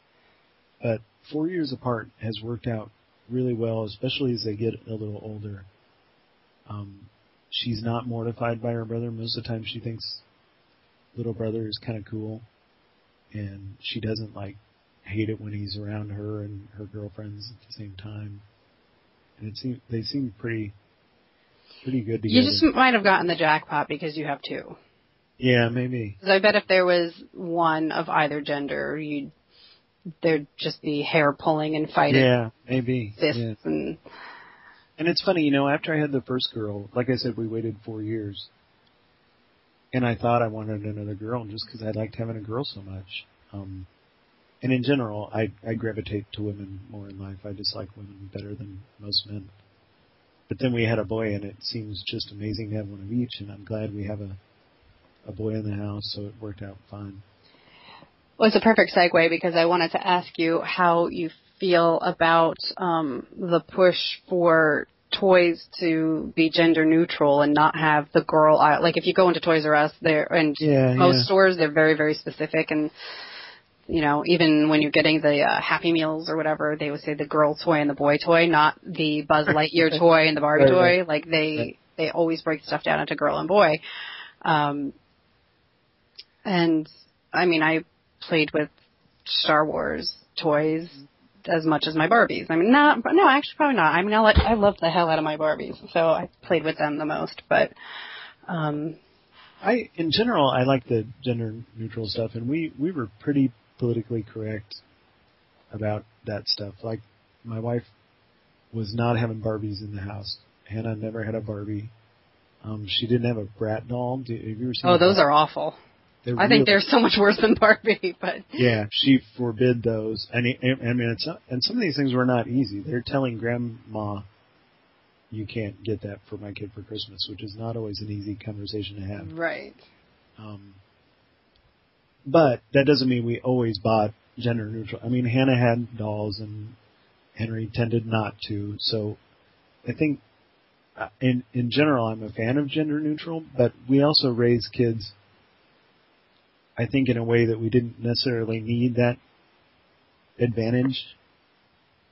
[0.83, 2.91] But four years apart has worked out
[3.31, 5.65] really well, especially as they get a little older.
[6.69, 7.07] Um,
[7.51, 9.11] she's not mortified by her brother.
[9.11, 10.21] Most of the time, she thinks
[11.17, 12.43] little brother is kind of cool,
[13.33, 14.57] and she doesn't like
[15.05, 18.41] hate it when he's around her and her girlfriends at the same time.
[19.39, 20.73] And it seems they seem pretty
[21.83, 22.29] pretty good together.
[22.29, 24.77] You just might have gotten the jackpot because you have two.
[25.39, 26.17] yeah, maybe.
[26.21, 29.33] 'Cause I bet if there was one of either gender, you'd
[30.23, 33.15] there'd just be hair pulling and fighting, Yeah, maybe.
[33.19, 33.55] fists Yeah.
[33.65, 33.99] and
[34.99, 37.49] And it's funny, you know, after I had the first girl, like I said, we
[37.49, 38.49] waited four years.
[39.93, 42.81] And I thought I wanted another girl just because I liked having a girl so
[42.81, 43.27] much.
[43.53, 43.87] Um,
[44.63, 47.39] and in general, I, I gravitate to women more in life.
[47.45, 49.49] I just like women better than most men.
[50.49, 53.13] But then we had a boy and it seems just amazing to have one of
[53.13, 54.37] each and I'm glad we have a,
[55.27, 57.23] a boy in the house so it worked out fine.
[58.39, 62.57] Well, it's a perfect segue because I wanted to ask you how you feel about
[62.77, 64.89] um, the push for
[65.19, 68.83] toys to be gender neutral and not have the girl aisle.
[68.83, 71.23] Like if you go into Toys R Us, there and Yeah, most yeah.
[71.25, 72.91] stores, they're very very specific and.
[73.89, 77.15] You know, even when you're getting the uh, Happy Meals or whatever, they would say
[77.15, 80.65] the girl toy and the boy toy, not the Buzz Lightyear toy and the Barbie
[80.65, 80.77] Right, toy.
[80.99, 81.09] right.
[81.09, 81.79] Like they Right.
[81.97, 83.81] they always break stuff down into girl and boy.
[84.43, 84.93] Um,
[86.45, 86.89] and
[87.35, 87.81] I mean, I
[88.29, 88.71] played with
[89.27, 90.89] Star Wars toys
[91.47, 92.47] as much as my Barbies.
[92.51, 93.95] I mean, not, no, actually probably not.
[93.95, 96.65] I mean, I, like, I loved the hell out of my Barbies, so I played
[96.65, 97.43] with them the most.
[97.49, 97.73] But
[98.49, 98.97] um,
[99.63, 104.23] I, in general, I like the gender neutral stuff, and we we were pretty politically
[104.23, 104.77] correct
[105.73, 106.75] about that stuff.
[106.83, 107.01] Like,
[107.45, 107.85] my wife
[108.73, 110.39] was not having Barbies in the house.
[110.65, 111.91] Hannah never had a Barbie.
[112.65, 114.19] Um, she didn't have a brat doll.
[114.19, 114.91] Do, have you ever seen?
[114.91, 115.23] oh, those that?
[115.23, 115.75] are awful.
[116.25, 118.17] They're I think they're so much worse than Barbie.
[118.21, 120.29] But Yeah, she forbid those.
[120.33, 122.81] And I mean, it's not, and some of these things were not easy.
[122.81, 124.21] They're telling grandma,
[125.31, 128.37] "You can't get that for my kid for Christmas," which is not always an easy
[128.37, 129.33] conversation to have.
[129.37, 129.75] right,
[130.39, 130.75] Um,
[132.25, 135.01] but that doesn't mean we always bought gender neutral.
[135.05, 136.75] I mean, Hannah had dolls and
[137.35, 138.77] Henry tended not to.
[138.79, 139.17] So
[139.89, 140.21] I think
[140.97, 145.13] uh, in in general, I'm a fan of gender neutral, but we also raise kids.
[146.77, 149.17] I think in a way that we didn't necessarily need that
[150.39, 151.05] advantage.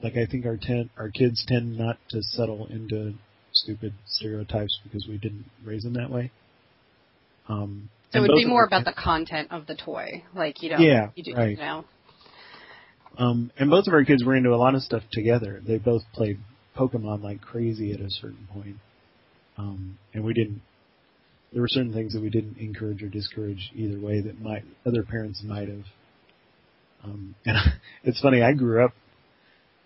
[0.02, 3.14] Like I think our ten, our kids tend not to settle into
[3.52, 6.30] stupid stereotypes because we didn't raise them that way.
[7.48, 10.24] Um, so it would be more about the content of the toy.
[10.34, 11.50] Like you know, Yeah, you do, right.
[11.50, 11.84] You know,
[13.18, 15.60] Um, and both of our kids were into a lot of stuff together.
[15.66, 16.38] They both played
[16.76, 18.76] Pokemon like crazy at a certain point.
[19.58, 20.62] Um, and we didn't,
[21.52, 25.02] there were certain things that we didn't encourage or discourage either way that might, other
[25.02, 25.84] parents might have.
[27.04, 27.56] Um, and
[28.04, 28.92] it's funny, I grew up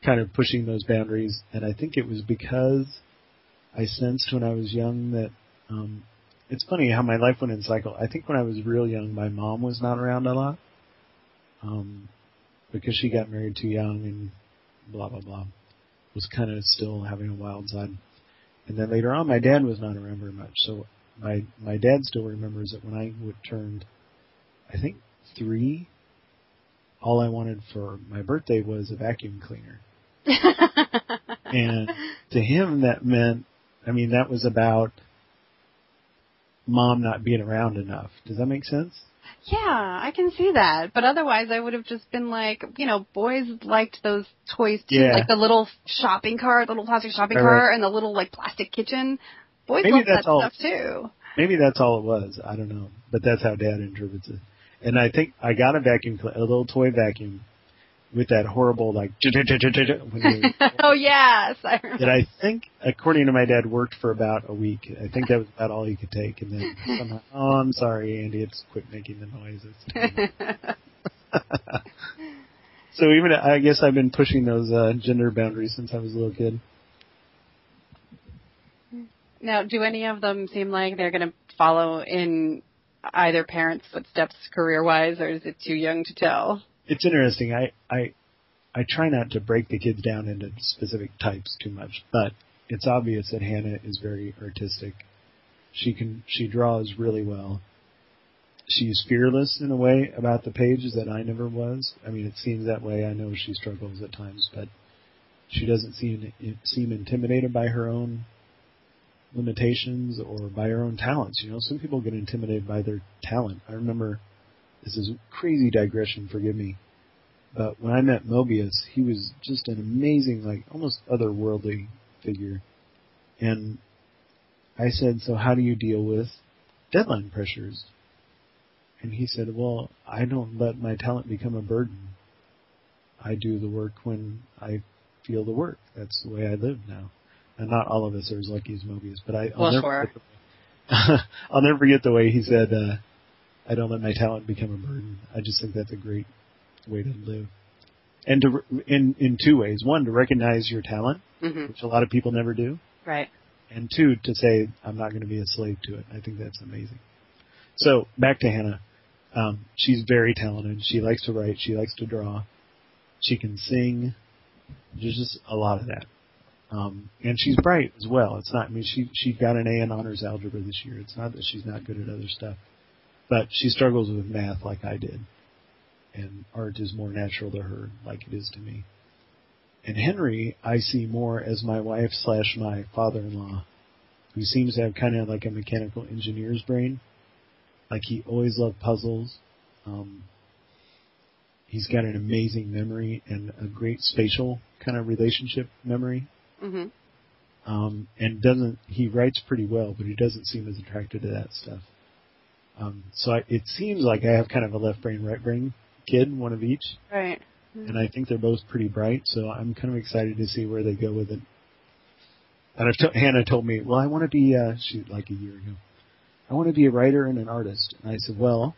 [0.04, 2.86] kind of pushing those boundaries, and I think it was because
[3.76, 5.30] I sensed when I was young that
[5.70, 6.04] um,
[6.50, 7.96] it's funny how my life went in cycle.
[7.98, 10.58] I think when I was real young, my mom was not around a lot
[11.62, 12.08] um,
[12.72, 14.30] because she got married too young and
[14.92, 15.46] blah blah blah.
[16.14, 17.90] Was kind of still having a wild side,
[18.68, 20.52] and then later on, my dad was not around very much.
[20.56, 20.86] So
[21.20, 23.84] my my dad still remembers that when I would turned,
[24.72, 24.96] I think
[25.36, 25.88] three.
[27.02, 29.80] All I wanted for my birthday was a vacuum cleaner.
[31.44, 31.90] and
[32.30, 33.44] to him that meant
[33.86, 34.92] I mean that was about
[36.66, 38.10] mom not being around enough.
[38.26, 38.94] Does that make sense?
[39.44, 40.92] Yeah, I can see that.
[40.94, 44.96] But otherwise, I would have just been like, you know, boys liked those toys too,
[44.96, 45.12] Yeah.
[45.12, 48.32] like the little shopping cart, the little plastic shopping Right, cart, and the little like
[48.32, 49.18] plastic kitchen.
[49.66, 51.10] Boys Maybe love that that's all- stuff too.
[51.36, 52.38] Maybe that's all it was.
[52.44, 54.38] I don't know, but that's how Dad interprets it.
[54.82, 57.40] And I think I got a vacuum, a little toy vacuum,
[58.14, 59.10] with that horrible like
[60.82, 61.98] oh yes, I remember.
[61.98, 64.86] that I think, according to my dad, worked for about a week.
[64.90, 68.22] I think that was about all he could take, and then somehow, oh, I'm sorry,
[68.24, 69.74] Andy, it's quit making the noises.
[72.94, 76.16] so even I guess I've been pushing those uh, gender boundaries since I was a
[76.18, 76.60] little kid.
[79.44, 82.62] Now, do any of them seem like they're going to follow in
[83.12, 86.62] either parent's footsteps career-wise, or is it too young to tell?
[86.86, 87.52] It's interesting.
[87.52, 88.14] I I
[88.74, 92.32] I try not to break the kids down into specific types too much, but
[92.68, 94.94] it's obvious that Hannah is very artistic.
[95.72, 97.60] She can she draws really well.
[98.66, 101.92] She's fearless in a way about the pages that I never was.
[102.06, 103.04] I mean, it seems that way.
[103.04, 104.68] I know she struggles at times, but
[105.48, 106.32] she doesn't seem
[106.64, 108.24] seem intimidated by her own
[109.34, 111.42] limitations or by her own talents.
[111.42, 113.60] You know, some people get intimidated by their talent.
[113.68, 114.20] I remember
[114.84, 116.76] this is a crazy digression, forgive me.
[117.56, 121.86] But when I met Moebius, he was just an amazing, like almost otherworldly
[122.24, 122.62] figure.
[123.40, 123.78] And
[124.78, 126.26] I said, So how do you deal with
[126.92, 127.84] deadline pressures?
[129.02, 132.08] And he said, Well, I don't let my talent become a burden.
[133.22, 134.82] I do the work when I
[135.26, 135.78] feel the work.
[135.96, 137.10] That's the way I live now.
[137.58, 139.82] And not all of us are as lucky as Moebius, but I, I'll Well, never
[139.82, 140.00] sure.
[140.08, 140.14] forget
[140.88, 141.18] the-
[141.50, 142.96] I'll never forget the way he said, uh,
[143.68, 145.18] I don't let my talent become a burden.
[145.34, 146.26] I just think that's a great
[146.86, 147.46] way to live.
[148.26, 149.82] And to, in, in two ways.
[149.84, 152.78] One, to recognize your talent, hmm which a lot of people never do.
[153.06, 153.28] Right.
[153.70, 156.04] And two, to say, I'm not going to be a slave to it.
[156.12, 156.98] I think that's amazing.
[157.76, 158.80] So, back to Hannah.
[159.34, 160.80] Um, she's very talented.
[160.82, 161.56] She likes to write.
[161.58, 162.44] She likes to draw.
[163.20, 164.14] She can sing.
[165.00, 166.06] There's just a lot of that.
[166.74, 168.36] Um, and she's bright as well.
[168.36, 170.98] It's not, I mean, she, she got an A in honors algebra this year.
[170.98, 172.56] It's not that she's not good at other stuff.
[173.30, 175.20] But she struggles with math like I did.
[176.14, 178.84] And art is more natural to her like it is to me.
[179.86, 183.64] And Henry, I see more as my wife slash my father-in-law,
[184.34, 187.00] who seems to have kind of like a mechanical engineer's brain.
[187.90, 189.36] Like he always loved puzzles.
[189.86, 190.24] Um,
[191.66, 196.26] he's got an amazing memory and a great spatial kind of relationship memory.
[196.70, 196.84] Hmm
[197.66, 201.52] Um, and doesn't he writes pretty well, but he doesn't seem as attracted to that
[201.52, 201.80] stuff.
[202.78, 205.72] Um, so I, it seems like I have kind of a left brain, right brain
[206.06, 207.40] kid, one of each Right.
[207.74, 210.82] and I think they're both pretty bright, so I'm kind of excited to see where
[210.82, 211.40] they go with it.
[212.76, 215.34] And I've t- Hannah told me, well, I want to be, uh, shoot, like a
[215.34, 215.72] year ago,
[216.50, 217.94] I want to be a writer and an artist.
[218.02, 218.74] And I said, well,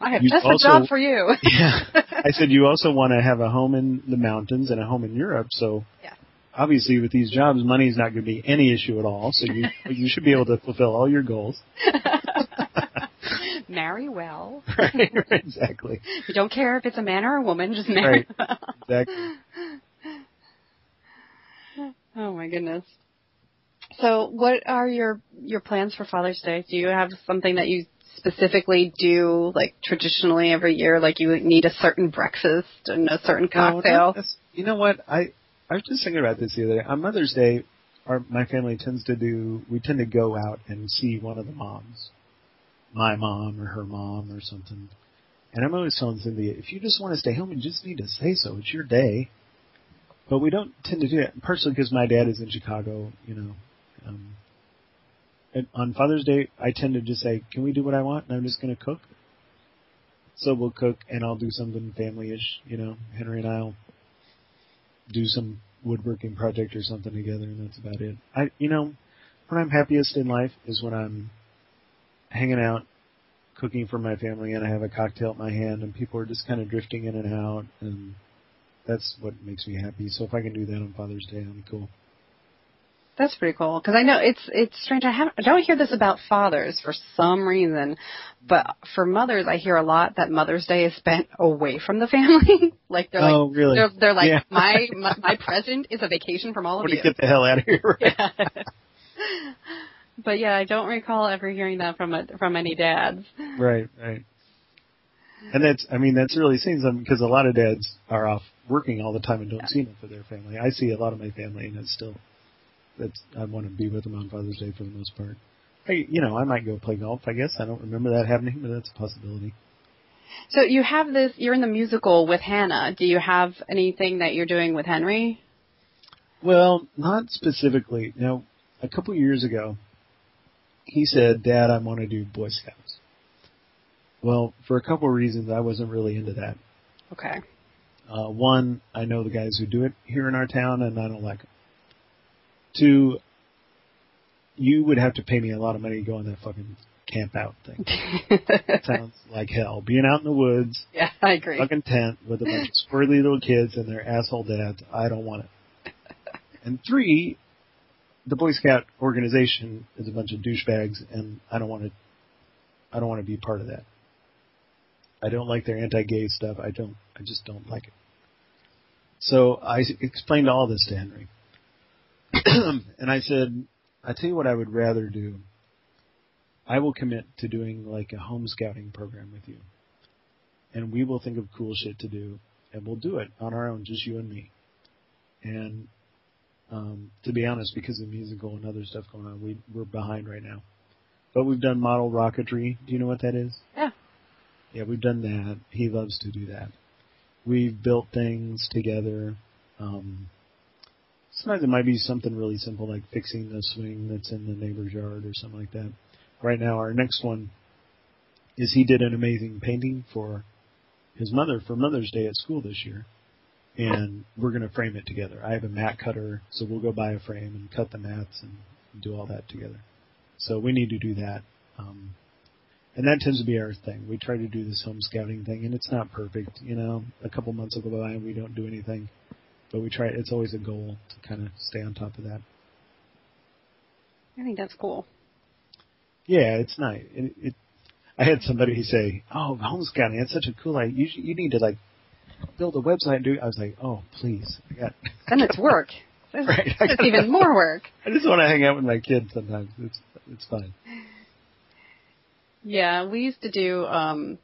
[0.00, 1.34] I have just also- a job for you.
[1.42, 1.80] yeah.
[1.94, 5.02] I said, you also want to have a home in the mountains and a home
[5.04, 6.14] in Europe, so Yeah.
[6.58, 9.46] Obviously with these jobs, money is not going to be any issue at all, so
[9.50, 11.58] you, you should be able to fulfill all your goals.
[13.68, 14.62] marry well.
[14.78, 16.00] right, exactly.
[16.26, 18.28] You don't care if it's a man or a woman, just marry Right.
[18.38, 18.58] well.
[18.82, 19.24] Exactly.
[22.16, 22.84] Oh my goodness.
[24.00, 26.64] So, what are your your plans for Father's Day?
[26.68, 27.86] Do you have something that you
[28.16, 30.98] specifically do, like traditionally every year?
[30.98, 34.16] Like you need a certain breakfast and a certain cocktail.
[34.52, 35.00] you know what?
[35.08, 35.32] I
[35.70, 36.88] I was just thinking about this the other day.
[36.88, 37.64] On Mother's Day,
[38.06, 39.62] our my family tends to do.
[39.70, 42.08] We tend to go out and see one of the moms,
[42.94, 44.88] my mom or her mom or something.
[45.52, 47.98] And I'm always telling Cynthia, if you just want to stay home, you just need
[47.98, 48.56] to say so.
[48.56, 49.30] It's your day.
[50.30, 53.12] But we don't tend to do that, partially because my dad is in Chicago.
[53.26, 53.50] You know,
[54.06, 54.36] um,
[55.52, 58.26] and on Father's Day, I tend to just say, "Can we do what I want?"
[58.28, 59.00] And I'm just going to cook.
[60.36, 62.60] So we'll cook, and I'll do something family-ish.
[62.66, 63.74] You know, Henry and I'll
[65.12, 68.16] do some woodworking project or something together, and that's about it.
[68.34, 68.92] I, you know,
[69.48, 71.30] when I'm happiest in life is when I'm
[72.30, 72.82] hanging out,
[73.56, 76.26] cooking for my family, and I have a cocktail in my hand, and people are
[76.26, 78.14] just kind of drifting in and out, and
[78.86, 80.08] that's what makes me happy.
[80.08, 81.88] So if I can do that on Father's Day, I'm cool.
[83.18, 85.04] That's pretty cool because I know it's it's strange.
[85.04, 87.96] I have I don't hear this about fathers for some reason,
[88.46, 92.06] but for mothers, I hear a lot that Mother's Day is spent away from the
[92.06, 92.74] family.
[92.88, 93.76] like they're oh, like really?
[93.76, 94.40] they're, they're like Yeah.
[94.50, 97.02] my, my my present is a vacation from all of want you.
[97.02, 97.98] get the hell out of here.
[98.00, 98.14] Right?
[99.18, 99.42] Yeah.
[100.24, 103.24] but yeah, I don't recall ever hearing that from a, from any dads.
[103.58, 104.24] Right, right.
[105.52, 108.26] And that's, I mean, that's really saying something um, because a lot of dads are
[108.26, 110.58] off working all the time and don't see enough of their family.
[110.58, 112.14] I see a lot of my family and it's still,
[112.98, 115.36] that's, I want to be with them on Father's Day for the most part.
[115.88, 117.56] I, you know, I might go play golf, I guess.
[117.58, 119.54] I don't remember that happening, but that's a possibility.
[120.50, 121.32] So you have this.
[121.36, 122.94] You're in the musical with Hannah.
[122.96, 125.40] Do you have anything that you're doing with Henry?
[126.42, 128.12] Well, not specifically.
[128.16, 128.44] Now,
[128.82, 129.76] a couple years ago,
[130.84, 132.98] he said, Dad, I want to do Boy Scouts.
[134.22, 136.56] Well, for a couple of reasons, I wasn't really into that.
[137.12, 137.40] Okay.
[138.10, 141.08] Uh, one, I know the guys who do it here in our town, and I
[141.08, 141.48] don't like them.
[142.76, 143.18] Two,
[144.56, 146.76] you would have to pay me a lot of money to go on that fucking
[147.06, 147.84] camp out thing.
[148.84, 149.80] Sounds like hell.
[149.80, 151.58] Being out in the woods, yeah, I agree.
[151.58, 154.82] fucking tent with a bunch of squirrely little kids and their asshole dads.
[154.92, 155.92] I don't want it.
[156.64, 157.38] And three,
[158.26, 161.90] the Boy Scout organization is a bunch of douchebags, and I don't want to.
[162.92, 163.84] I don't want to be part of that.
[165.22, 166.58] I don't like their anti-gay stuff.
[166.62, 166.96] I don't.
[167.16, 167.92] I just don't like it.
[169.20, 171.28] So I explained all this to Henry,
[172.98, 173.66] and I said,
[174.04, 175.40] "I tell you what, I would rather do.
[176.66, 179.58] I will commit to doing like a home scouting program with you,
[180.74, 182.38] and we will think of cool shit to do,
[182.72, 184.50] and we'll do it on our own, just you and me.
[185.42, 185.88] And
[186.70, 190.28] um, to be honest, because of musical and other stuff going on, we we're behind
[190.28, 190.62] right now.
[191.34, 192.76] But we've done model rocketry.
[192.86, 193.56] Do you know what that is?
[193.76, 193.90] Yeah.
[194.72, 195.58] Yeah, we've done that.
[195.70, 196.68] He loves to do that.
[197.46, 199.36] We've built things together.
[199.78, 200.28] Um,
[201.38, 204.92] sometimes it might be something really simple like fixing the swing that's in the neighbor's
[204.92, 205.92] yard or something like that.
[206.42, 207.50] Right now, our next one
[208.56, 210.44] is he did an amazing painting for
[211.14, 213.06] his mother for Mother's Day at school this year,
[213.76, 215.40] and we're going to frame it together.
[215.44, 218.40] I have a mat cutter, so we'll go buy a frame and cut the mats
[218.42, 218.52] and
[219.00, 219.80] do all that together.
[220.38, 221.42] So we need to do that.
[221.78, 222.14] Um,
[222.96, 224.06] and that tends to be our thing.
[224.08, 226.60] We try to do this home scouting thing, and it's not perfect.
[226.62, 229.08] You know, a couple months will go by and we don't do anything,
[229.70, 230.06] but we try.
[230.08, 232.40] It's always a goal to kind of stay on top of that.
[234.38, 235.06] I think that's cool.
[236.26, 237.04] Yeah, it's nice.
[237.14, 237.54] It, it,
[238.18, 241.06] I had somebody say, "Oh, home scouting, that's such a cool idea.
[241.06, 241.76] You, you need to like
[242.58, 243.38] build a website." And do.
[243.42, 244.94] I was like, "Oh, please, I got."
[245.28, 245.88] Then it's work.
[246.32, 247.82] It's, Right, I even more work.
[248.06, 249.70] I just want to hang out with my kids sometimes.
[249.78, 249.98] It's
[250.30, 250.74] it's fun.
[252.62, 253.86] Yeah, we used to do.
[253.86, 254.38] um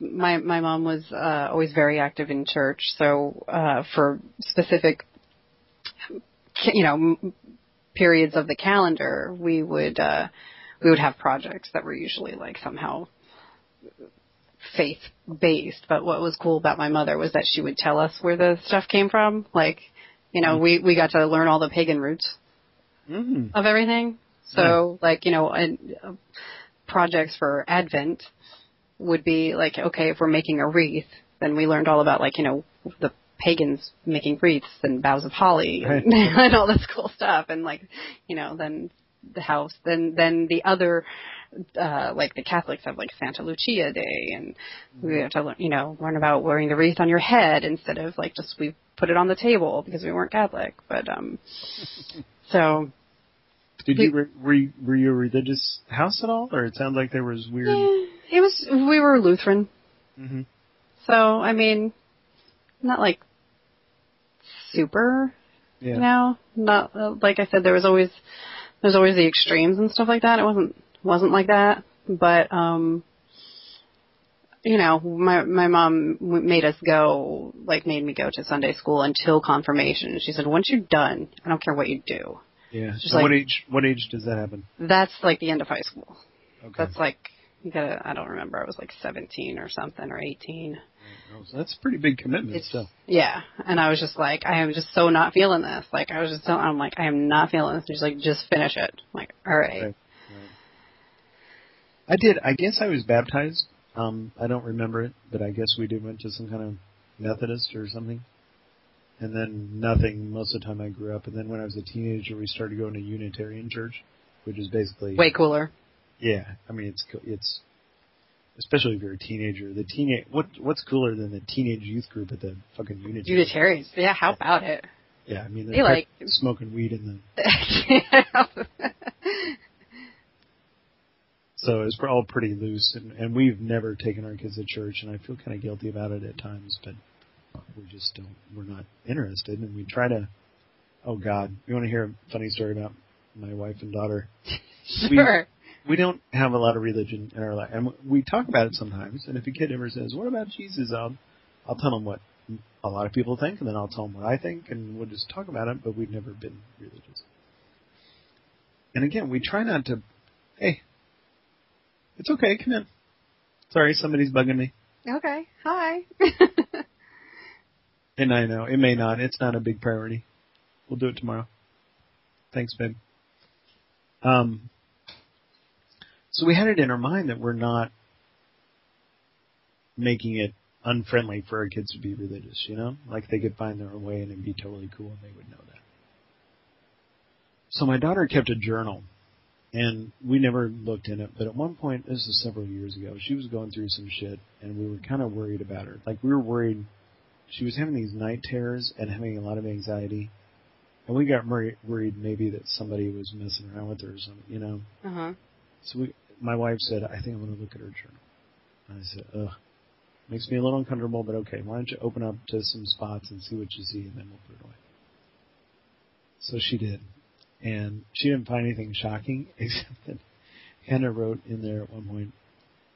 [0.00, 5.04] My my mom was uh, always very active in church, so uh for specific,
[6.64, 7.32] you know, m-
[7.96, 10.28] periods of the calendar, we would uh
[10.82, 13.08] we would have projects that were usually like somehow
[14.76, 14.98] faith
[15.40, 15.84] based.
[15.88, 18.58] But what was cool about my mother was that she would tell us where the
[18.66, 19.46] stuff came from.
[19.52, 19.80] Like,
[20.32, 22.36] you know, we we got to learn all the pagan roots
[23.10, 23.50] Mm.
[23.54, 24.18] of everything.
[24.48, 26.12] So, like, you know, and, uh,
[26.86, 28.22] projects for Advent
[28.98, 31.06] would be like, okay, if we're making a wreath,
[31.40, 32.64] then we learned all about, like, you know,
[33.00, 36.06] the pagans making wreaths and boughs of holly and, Right.
[36.38, 37.46] and all this cool stuff.
[37.48, 37.82] And, like,
[38.26, 38.90] you know, then
[39.34, 41.04] the house, then, then the other,
[41.80, 44.54] uh, like the Catholics have like Santa Lucia Day and
[45.02, 47.98] we have to, learn, you know, learn about wearing the wreath on your head instead
[47.98, 50.74] of like just we put it on the table because we weren't Catholic.
[50.88, 51.38] But, um,
[52.50, 52.90] so
[53.88, 56.94] Did you re- were you, were you a religious house at all, or it sounds
[56.94, 57.68] like there was weird?
[57.68, 58.68] Yeah, it was.
[58.70, 59.68] We were Lutheran,
[60.16, 60.42] hmm
[61.06, 61.94] so I mean,
[62.82, 63.20] not like
[64.72, 65.32] super.
[65.80, 65.94] Yeah.
[65.94, 67.62] You know, not uh, like I said.
[67.62, 68.10] There was always
[68.82, 70.38] there's always the extremes and stuff like that.
[70.38, 73.02] It wasn't wasn't like that, but um,
[74.62, 79.00] you know, my my mom made us go like made me go to Sunday school
[79.00, 80.20] until confirmation.
[80.20, 82.40] She said, once you're done, I don't care what you do.
[82.70, 82.92] Yeah.
[82.92, 83.64] Just So what age?
[83.68, 84.64] What age does that happen?
[84.78, 86.16] That's like the end of high school.
[86.62, 86.74] Okay.
[86.76, 87.18] That's like
[87.62, 88.00] you gotta.
[88.04, 88.60] I don't remember.
[88.60, 90.78] I was like 17 or something or 18.
[91.34, 92.56] Oh, so that's a pretty big commitment.
[92.56, 92.88] It's still.
[93.06, 95.86] yeah, and I was just like, I am just so not feeling this.
[95.92, 97.84] Like I was just, so, I'm like, I am not feeling this.
[97.88, 98.92] And she's like, just finish it.
[98.94, 99.82] I'm like, all right.
[99.82, 99.94] Right.
[102.08, 102.38] I did.
[102.42, 103.66] I guess I was baptized.
[103.94, 106.74] Um, I don't remember it, but I guess we did went to some kind of
[107.18, 108.22] Methodist or something.
[109.20, 111.26] And then nothing most of the time I grew up.
[111.26, 114.04] And then when I was a teenager, we started going to Unitarian Church,
[114.44, 115.70] which is basically Way cooler.
[116.20, 117.60] Yeah, I mean it's co- it's
[118.58, 119.72] especially if you're a teenager.
[119.74, 123.24] The teenage what what's cooler than the teenage youth group at the fucking Unitarian?
[123.26, 123.90] Unitarians.
[123.96, 124.84] Yeah, how about it?
[125.26, 128.62] Yeah, I mean They they're like- smoking weed in the
[131.56, 135.10] so it's all pretty loose, and, and we've never taken our kids to church, and
[135.10, 136.94] I feel kind of guilty about it at times, but
[137.78, 138.36] we just don't.
[138.56, 140.28] We're not interested, and we try to.
[141.04, 142.92] Oh God, you want to hear a funny story about
[143.34, 144.28] my wife and daughter?
[144.86, 145.46] sure.
[145.88, 148.74] we don't have a lot of religion in our life, and we talk about it
[148.74, 149.24] sometimes.
[149.26, 151.16] And if a kid ever says, "What about Jesus?" I'll
[151.66, 152.20] I'll tell them what
[152.82, 155.08] a lot of people think, and then I'll tell them what I think, and we'll
[155.08, 155.82] just talk about it.
[155.84, 157.22] But we've never been religious.
[158.94, 160.02] And again, we try not to.
[160.58, 160.80] Hey,
[162.16, 162.58] it's okay.
[162.58, 162.86] Come in.
[163.70, 164.72] Sorry, somebody's bugging me.
[165.06, 165.46] Okay.
[165.64, 166.00] Hi.
[168.18, 169.20] And I know it may not.
[169.20, 170.24] It's not a big priority.
[170.90, 171.46] We'll do it tomorrow.
[172.52, 172.96] Thanks, babe.
[174.22, 174.70] Um.
[176.32, 177.90] So we had it in our mind that we're not
[179.96, 180.52] making it
[180.84, 182.66] unfriendly for our kids to be religious.
[182.68, 185.18] You know, like they could find their own way and it'd be totally cool, and
[185.22, 185.78] they would know that.
[187.70, 189.04] So my daughter kept a journal,
[189.72, 191.30] and we never looked in it.
[191.38, 194.40] But at one point, this is several years ago, she was going through some shit,
[194.60, 196.00] and we were kind of worried about her.
[196.04, 196.84] Like we were worried
[197.50, 200.30] she was having these night terrors and having a lot of anxiety.
[201.06, 204.58] And we got worried, maybe that somebody was messing around with her or something, you
[204.58, 204.80] know.
[205.04, 205.32] uh huh.
[205.84, 208.20] So we, my wife said, I think I'm going to look at her journal.
[208.88, 209.54] And I said, ugh.
[210.28, 211.62] Makes me a little uncomfortable, but okay.
[211.62, 214.28] Why don't you open up to some spots and see what you see, and then
[214.28, 214.74] we'll put it away.
[216.40, 217.00] So she did,
[217.62, 220.18] and she didn't find anything shocking except that
[220.86, 222.32] Hannah wrote in there at one point.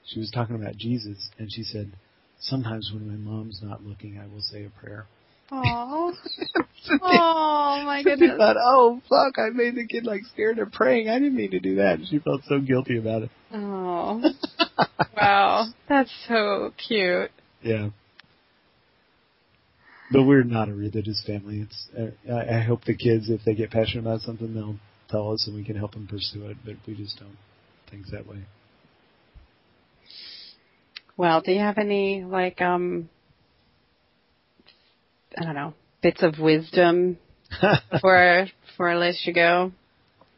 [0.06, 1.92] She was talking about Jesus, and she said,
[2.42, 5.06] "Sometimes when my mom's not looking, I will say a prayer."
[5.50, 6.12] Oh.
[7.02, 8.36] oh my She goodness.
[8.38, 11.08] thought, "Oh fuck, I made the kid like scared of praying.
[11.08, 13.30] I didn't mean to do that." And she felt so guilty about it.
[13.52, 14.22] Oh.
[15.14, 15.66] Wow.
[15.88, 17.30] That's so cute.
[17.62, 17.90] Yeah.
[20.10, 21.60] But we're not a religious family.
[21.60, 21.88] It's.
[21.96, 24.78] Uh, I I hope the kids, if they get passionate about something, they'll
[25.10, 26.56] tell us and we can help them pursue it.
[26.64, 27.36] But we just don't
[27.90, 28.38] think that way.
[31.16, 33.08] Well, do you have any like um
[35.36, 37.18] I don't know, bits of wisdom
[37.90, 39.72] before before I let you go?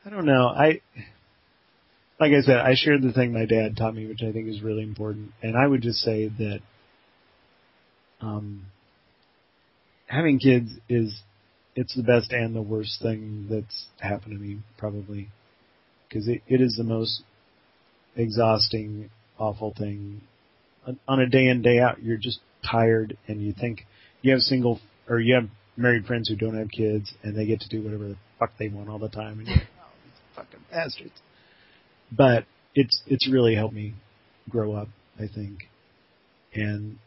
[0.05, 0.47] I don't know.
[0.49, 0.81] I
[2.21, 4.63] like I said, I shared the thing my dad taught me, which I think is
[4.63, 6.61] really important, and I would just say that
[8.21, 8.67] um,
[10.07, 11.23] having kids is
[11.75, 15.29] it's the best and the worst thing that's happened to me probably
[16.09, 17.23] because it, it is the most
[18.17, 20.21] exhausting, awful thing.
[20.87, 23.87] On- a day in day out, you're just tired, and you think
[24.23, 27.61] you have single or you have married friends who don't have kids, and they get
[27.61, 30.21] to do whatever the fuck they want all the time, and you're like, oh, these
[30.37, 31.21] fucking bastards.
[32.13, 33.95] But it's it's really helped me
[34.49, 35.69] grow up, I think,
[36.53, 36.99] and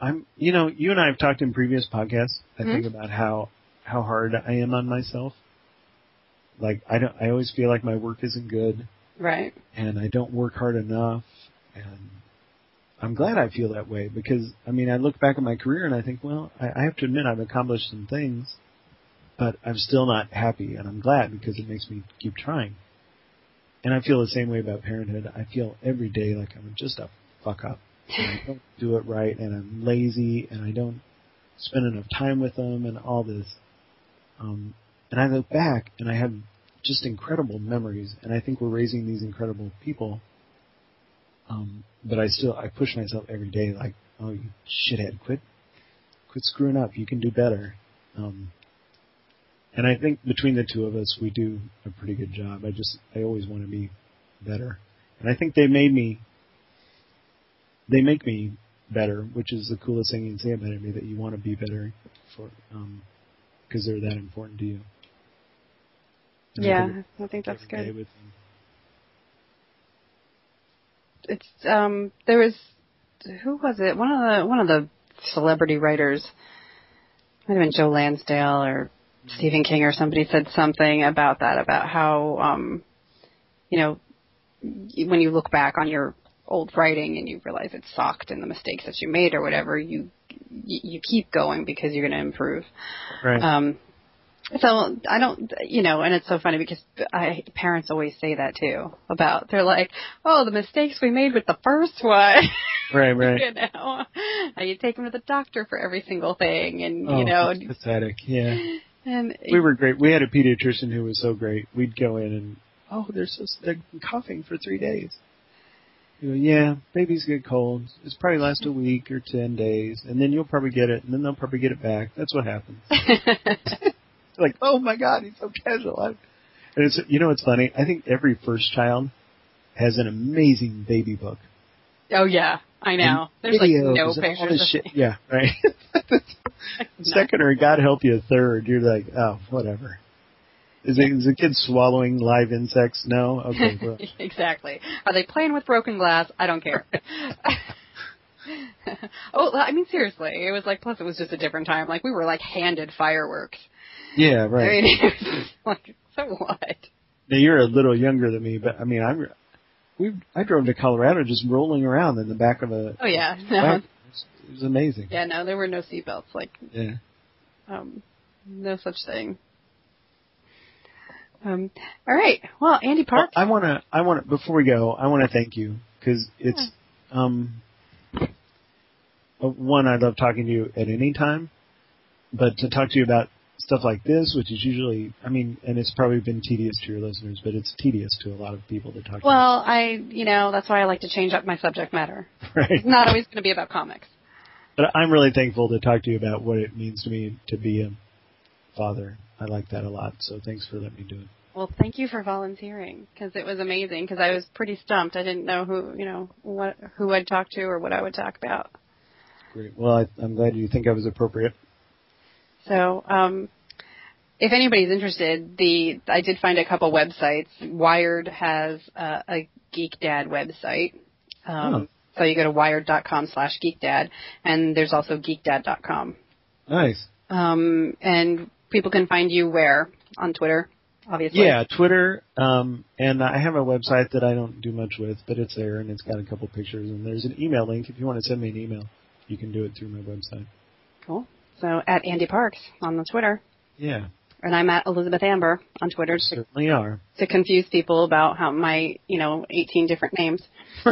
[0.00, 2.38] I'm you know you and I have talked in previous podcasts.
[2.58, 2.72] I Mhm.
[2.72, 3.48] think about how
[3.84, 5.34] how hard I am on myself.
[6.60, 8.86] Like I don't I always feel like my work isn't good
[9.18, 9.54] Right.
[9.76, 11.24] and I don't work hard enough
[11.74, 12.10] and
[13.00, 15.86] I'm glad I feel that way because I mean I look back at my career
[15.86, 18.56] and I think, well, I, I have to admit I've accomplished some things,
[19.38, 22.74] but I'm still not happy and I'm glad because it makes me keep trying.
[23.84, 25.30] And I feel the same way about parenthood.
[25.34, 27.08] I feel every day like I'm just a
[27.44, 27.78] fuck up.
[28.16, 31.00] And I don't do it right and I'm lazy and I don't
[31.58, 33.46] spend enough time with them and all this.
[34.40, 34.74] Um,
[35.10, 36.32] and I look back and I have
[36.84, 40.20] just incredible memories and I think we're raising these incredible people.
[41.48, 45.40] Um, but I still, I push myself every day like, oh, you shithead, quit,
[46.30, 46.90] quit screwing up.
[46.96, 47.74] You can do better.
[48.16, 48.52] Um,
[49.74, 52.64] and I think between the two of us, we do a pretty good job.
[52.64, 53.90] I just, I always want to be
[54.40, 54.78] better.
[55.20, 56.20] And I think they made me,
[57.88, 58.52] they make me
[58.90, 61.40] better, which is the coolest thing you can say about me, that you want to
[61.40, 61.92] be better
[62.36, 63.02] for, um,
[63.70, 64.80] cause they're that important to you.
[66.56, 68.06] And Yeah, think I think that's good.
[71.28, 72.54] It's um there was
[73.42, 73.96] who was it?
[73.96, 74.88] One of the one of the
[75.32, 76.26] celebrity writers
[77.46, 78.90] might have been Joe Lansdale or
[79.36, 82.82] Stephen King or somebody said something about that about how um
[83.68, 84.00] you know
[84.62, 86.14] when you look back on your
[86.46, 89.78] old writing and you realize it sucked and the mistakes that you made or whatever
[89.78, 90.10] you
[90.50, 92.64] you, you keep going because you're going to improve
[93.22, 93.42] Right.
[93.42, 93.78] um
[94.60, 96.80] so I don't, you know, and it's so funny because
[97.12, 99.90] I parents always say that too about they're like,
[100.24, 102.44] oh, the mistakes we made with the first one,
[102.94, 103.40] right, right.
[103.44, 104.04] you know,
[104.56, 107.52] how you take them to the doctor for every single thing, and Oh, you know,
[107.52, 108.16] that's pathetic.
[108.26, 108.56] Yeah.
[109.04, 109.98] and We were great.
[109.98, 111.68] We had a pediatrician who was so great.
[111.76, 112.56] We'd go in and,
[112.90, 113.76] oh, they're so, they're
[114.10, 115.10] coughing for three days.
[116.20, 117.94] You go, yeah, babies get colds.
[118.04, 121.12] It's probably last a week or ten days, and then you'll probably get it, and
[121.12, 122.10] then they'll probably get it back.
[122.16, 122.78] That's what happens.
[124.42, 125.98] like, oh my god, he's so casual.
[126.00, 126.06] I,
[126.76, 127.72] and it's you know what's funny?
[127.76, 129.10] I think every first child
[129.74, 131.38] has an amazing baby book.
[132.12, 133.28] oh yeah, I know.
[133.42, 134.48] And There's like no and all pictures.
[134.48, 134.84] this of shit.
[134.86, 134.92] me.
[134.94, 135.50] Yeah, right.
[137.02, 139.98] Second or God help you, third, you're like, oh, whatever.
[140.84, 143.04] Is, it, is the kid swallowing live insects?
[143.06, 143.40] No.
[143.40, 143.78] Okay.
[143.82, 144.80] Well, exactly.
[145.04, 146.30] Are they playing with broken glass?
[146.38, 146.86] I don't care.
[149.34, 150.80] oh, I mean seriously, it was like.
[150.80, 151.88] Plus, it was just a different time.
[151.88, 153.58] Like we were like handed fireworks.
[154.18, 154.68] Yeah, right.
[154.68, 156.76] I mean, like so what?
[157.30, 159.26] Now you're a little younger than me, but I mean, I'm.
[159.98, 162.96] We I drove to Colorado just rolling around in the back of a.
[163.00, 163.58] Oh yeah, no.
[163.58, 163.82] It was-
[164.48, 165.08] it was amazing.
[165.10, 166.24] yeah, no, there were no seatbelts.
[166.32, 166.92] Like, Yeah.
[167.68, 168.02] um,
[168.46, 169.36] no such thing.
[171.44, 171.70] Um,
[172.06, 172.40] all right.
[172.60, 173.30] Well, Andy Well, Park.
[173.36, 173.82] I want to.
[173.92, 174.28] I want to.
[174.28, 176.62] Before we go, I want to thank you because it's
[177.12, 177.60] um.
[178.18, 178.26] uh,
[179.48, 181.50] One, I love talking to you at any time,
[182.32, 183.28] but to talk to you about
[183.68, 187.06] stuff like this, which is usually, I mean, and it's probably been tedious to your
[187.06, 190.50] listeners, but it's tedious to a lot of people to talk well, I, you know,
[190.50, 192.26] that's why I like to change up my subject matter.
[192.56, 192.70] Right.
[192.70, 194.08] It's not always going to be about comics.
[194.74, 197.58] But I'm really thankful to talk to you about what it means to me to
[197.58, 197.90] be a
[198.74, 199.18] father.
[199.38, 200.14] I like that a lot.
[200.20, 201.28] So thanks for letting me do it.
[201.54, 204.04] Well, thank you for volunteering because it was amazing.
[204.04, 205.14] Because I was pretty stumped.
[205.14, 208.14] I didn't know who, you know, what who I'd talk to or what I would
[208.14, 208.70] talk about.
[209.52, 209.76] Great.
[209.76, 211.52] Well, I, I'm glad you think I was appropriate.
[212.66, 213.48] So, um,
[214.40, 217.48] if anybody's interested, the I did find a couple websites.
[217.62, 220.94] Wired has uh, a Geek Dad website.
[221.46, 221.88] Um, Oh.
[222.16, 224.10] So you go to wired.com slash geekdad,
[224.44, 226.16] and there's also geekdad.com.
[226.68, 227.06] Nice.
[227.30, 230.68] Um, and people can find you where on Twitter,
[231.08, 231.44] obviously.
[231.44, 235.38] Yeah, Twitter, um, and I have a website that I don't do much with, but
[235.38, 237.88] it's there and it's got a couple pictures and there's an email link.
[237.88, 238.82] If you want to send me an email,
[239.28, 240.46] you can do it through my website.
[241.06, 241.24] Cool.
[241.60, 243.40] So at Andy Parks on the Twitter,
[243.76, 244.06] Yeah,
[244.42, 247.00] and I'm at Elizabeth Amber on Twitter to, certainly are.
[247.18, 250.42] to confuse people about how my you know 18 different names.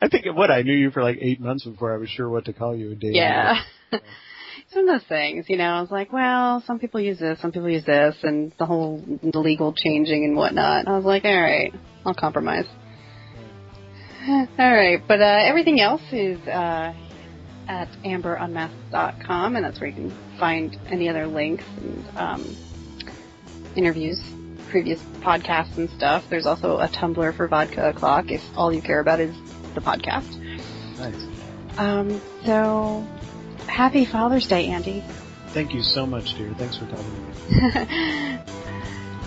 [0.00, 2.46] I think what I knew you for like eight months before I was sure what
[2.46, 3.10] to call you a day.
[3.12, 3.60] Yeah.
[3.92, 4.02] it's
[4.74, 5.64] one of those things, you know.
[5.64, 9.00] I was like, well, some people use this, some people use this, and the whole
[9.22, 10.88] legal changing and whatnot.
[10.88, 11.72] I was like, all right,
[12.04, 12.66] I'll compromise.
[14.28, 16.92] all right, but uh, everything else is uh,
[17.68, 22.56] at amberunmasked.com, and that's where you can find any other links and um,
[23.76, 24.20] interviews,
[24.68, 26.24] previous podcasts and stuff.
[26.28, 29.34] There's also a Tumblr for Vodka O'Clock if all you care about is
[29.74, 30.38] the podcast.
[30.98, 31.78] Nice.
[31.78, 33.06] Um, so,
[33.66, 35.02] happy Father's Day, Andy.
[35.48, 36.54] Thank you so much, dear.
[36.54, 38.38] Thanks for talking to me.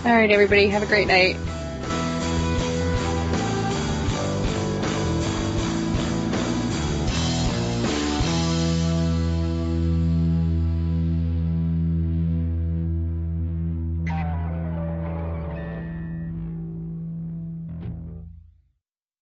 [0.04, 1.36] All right, everybody, have a great night.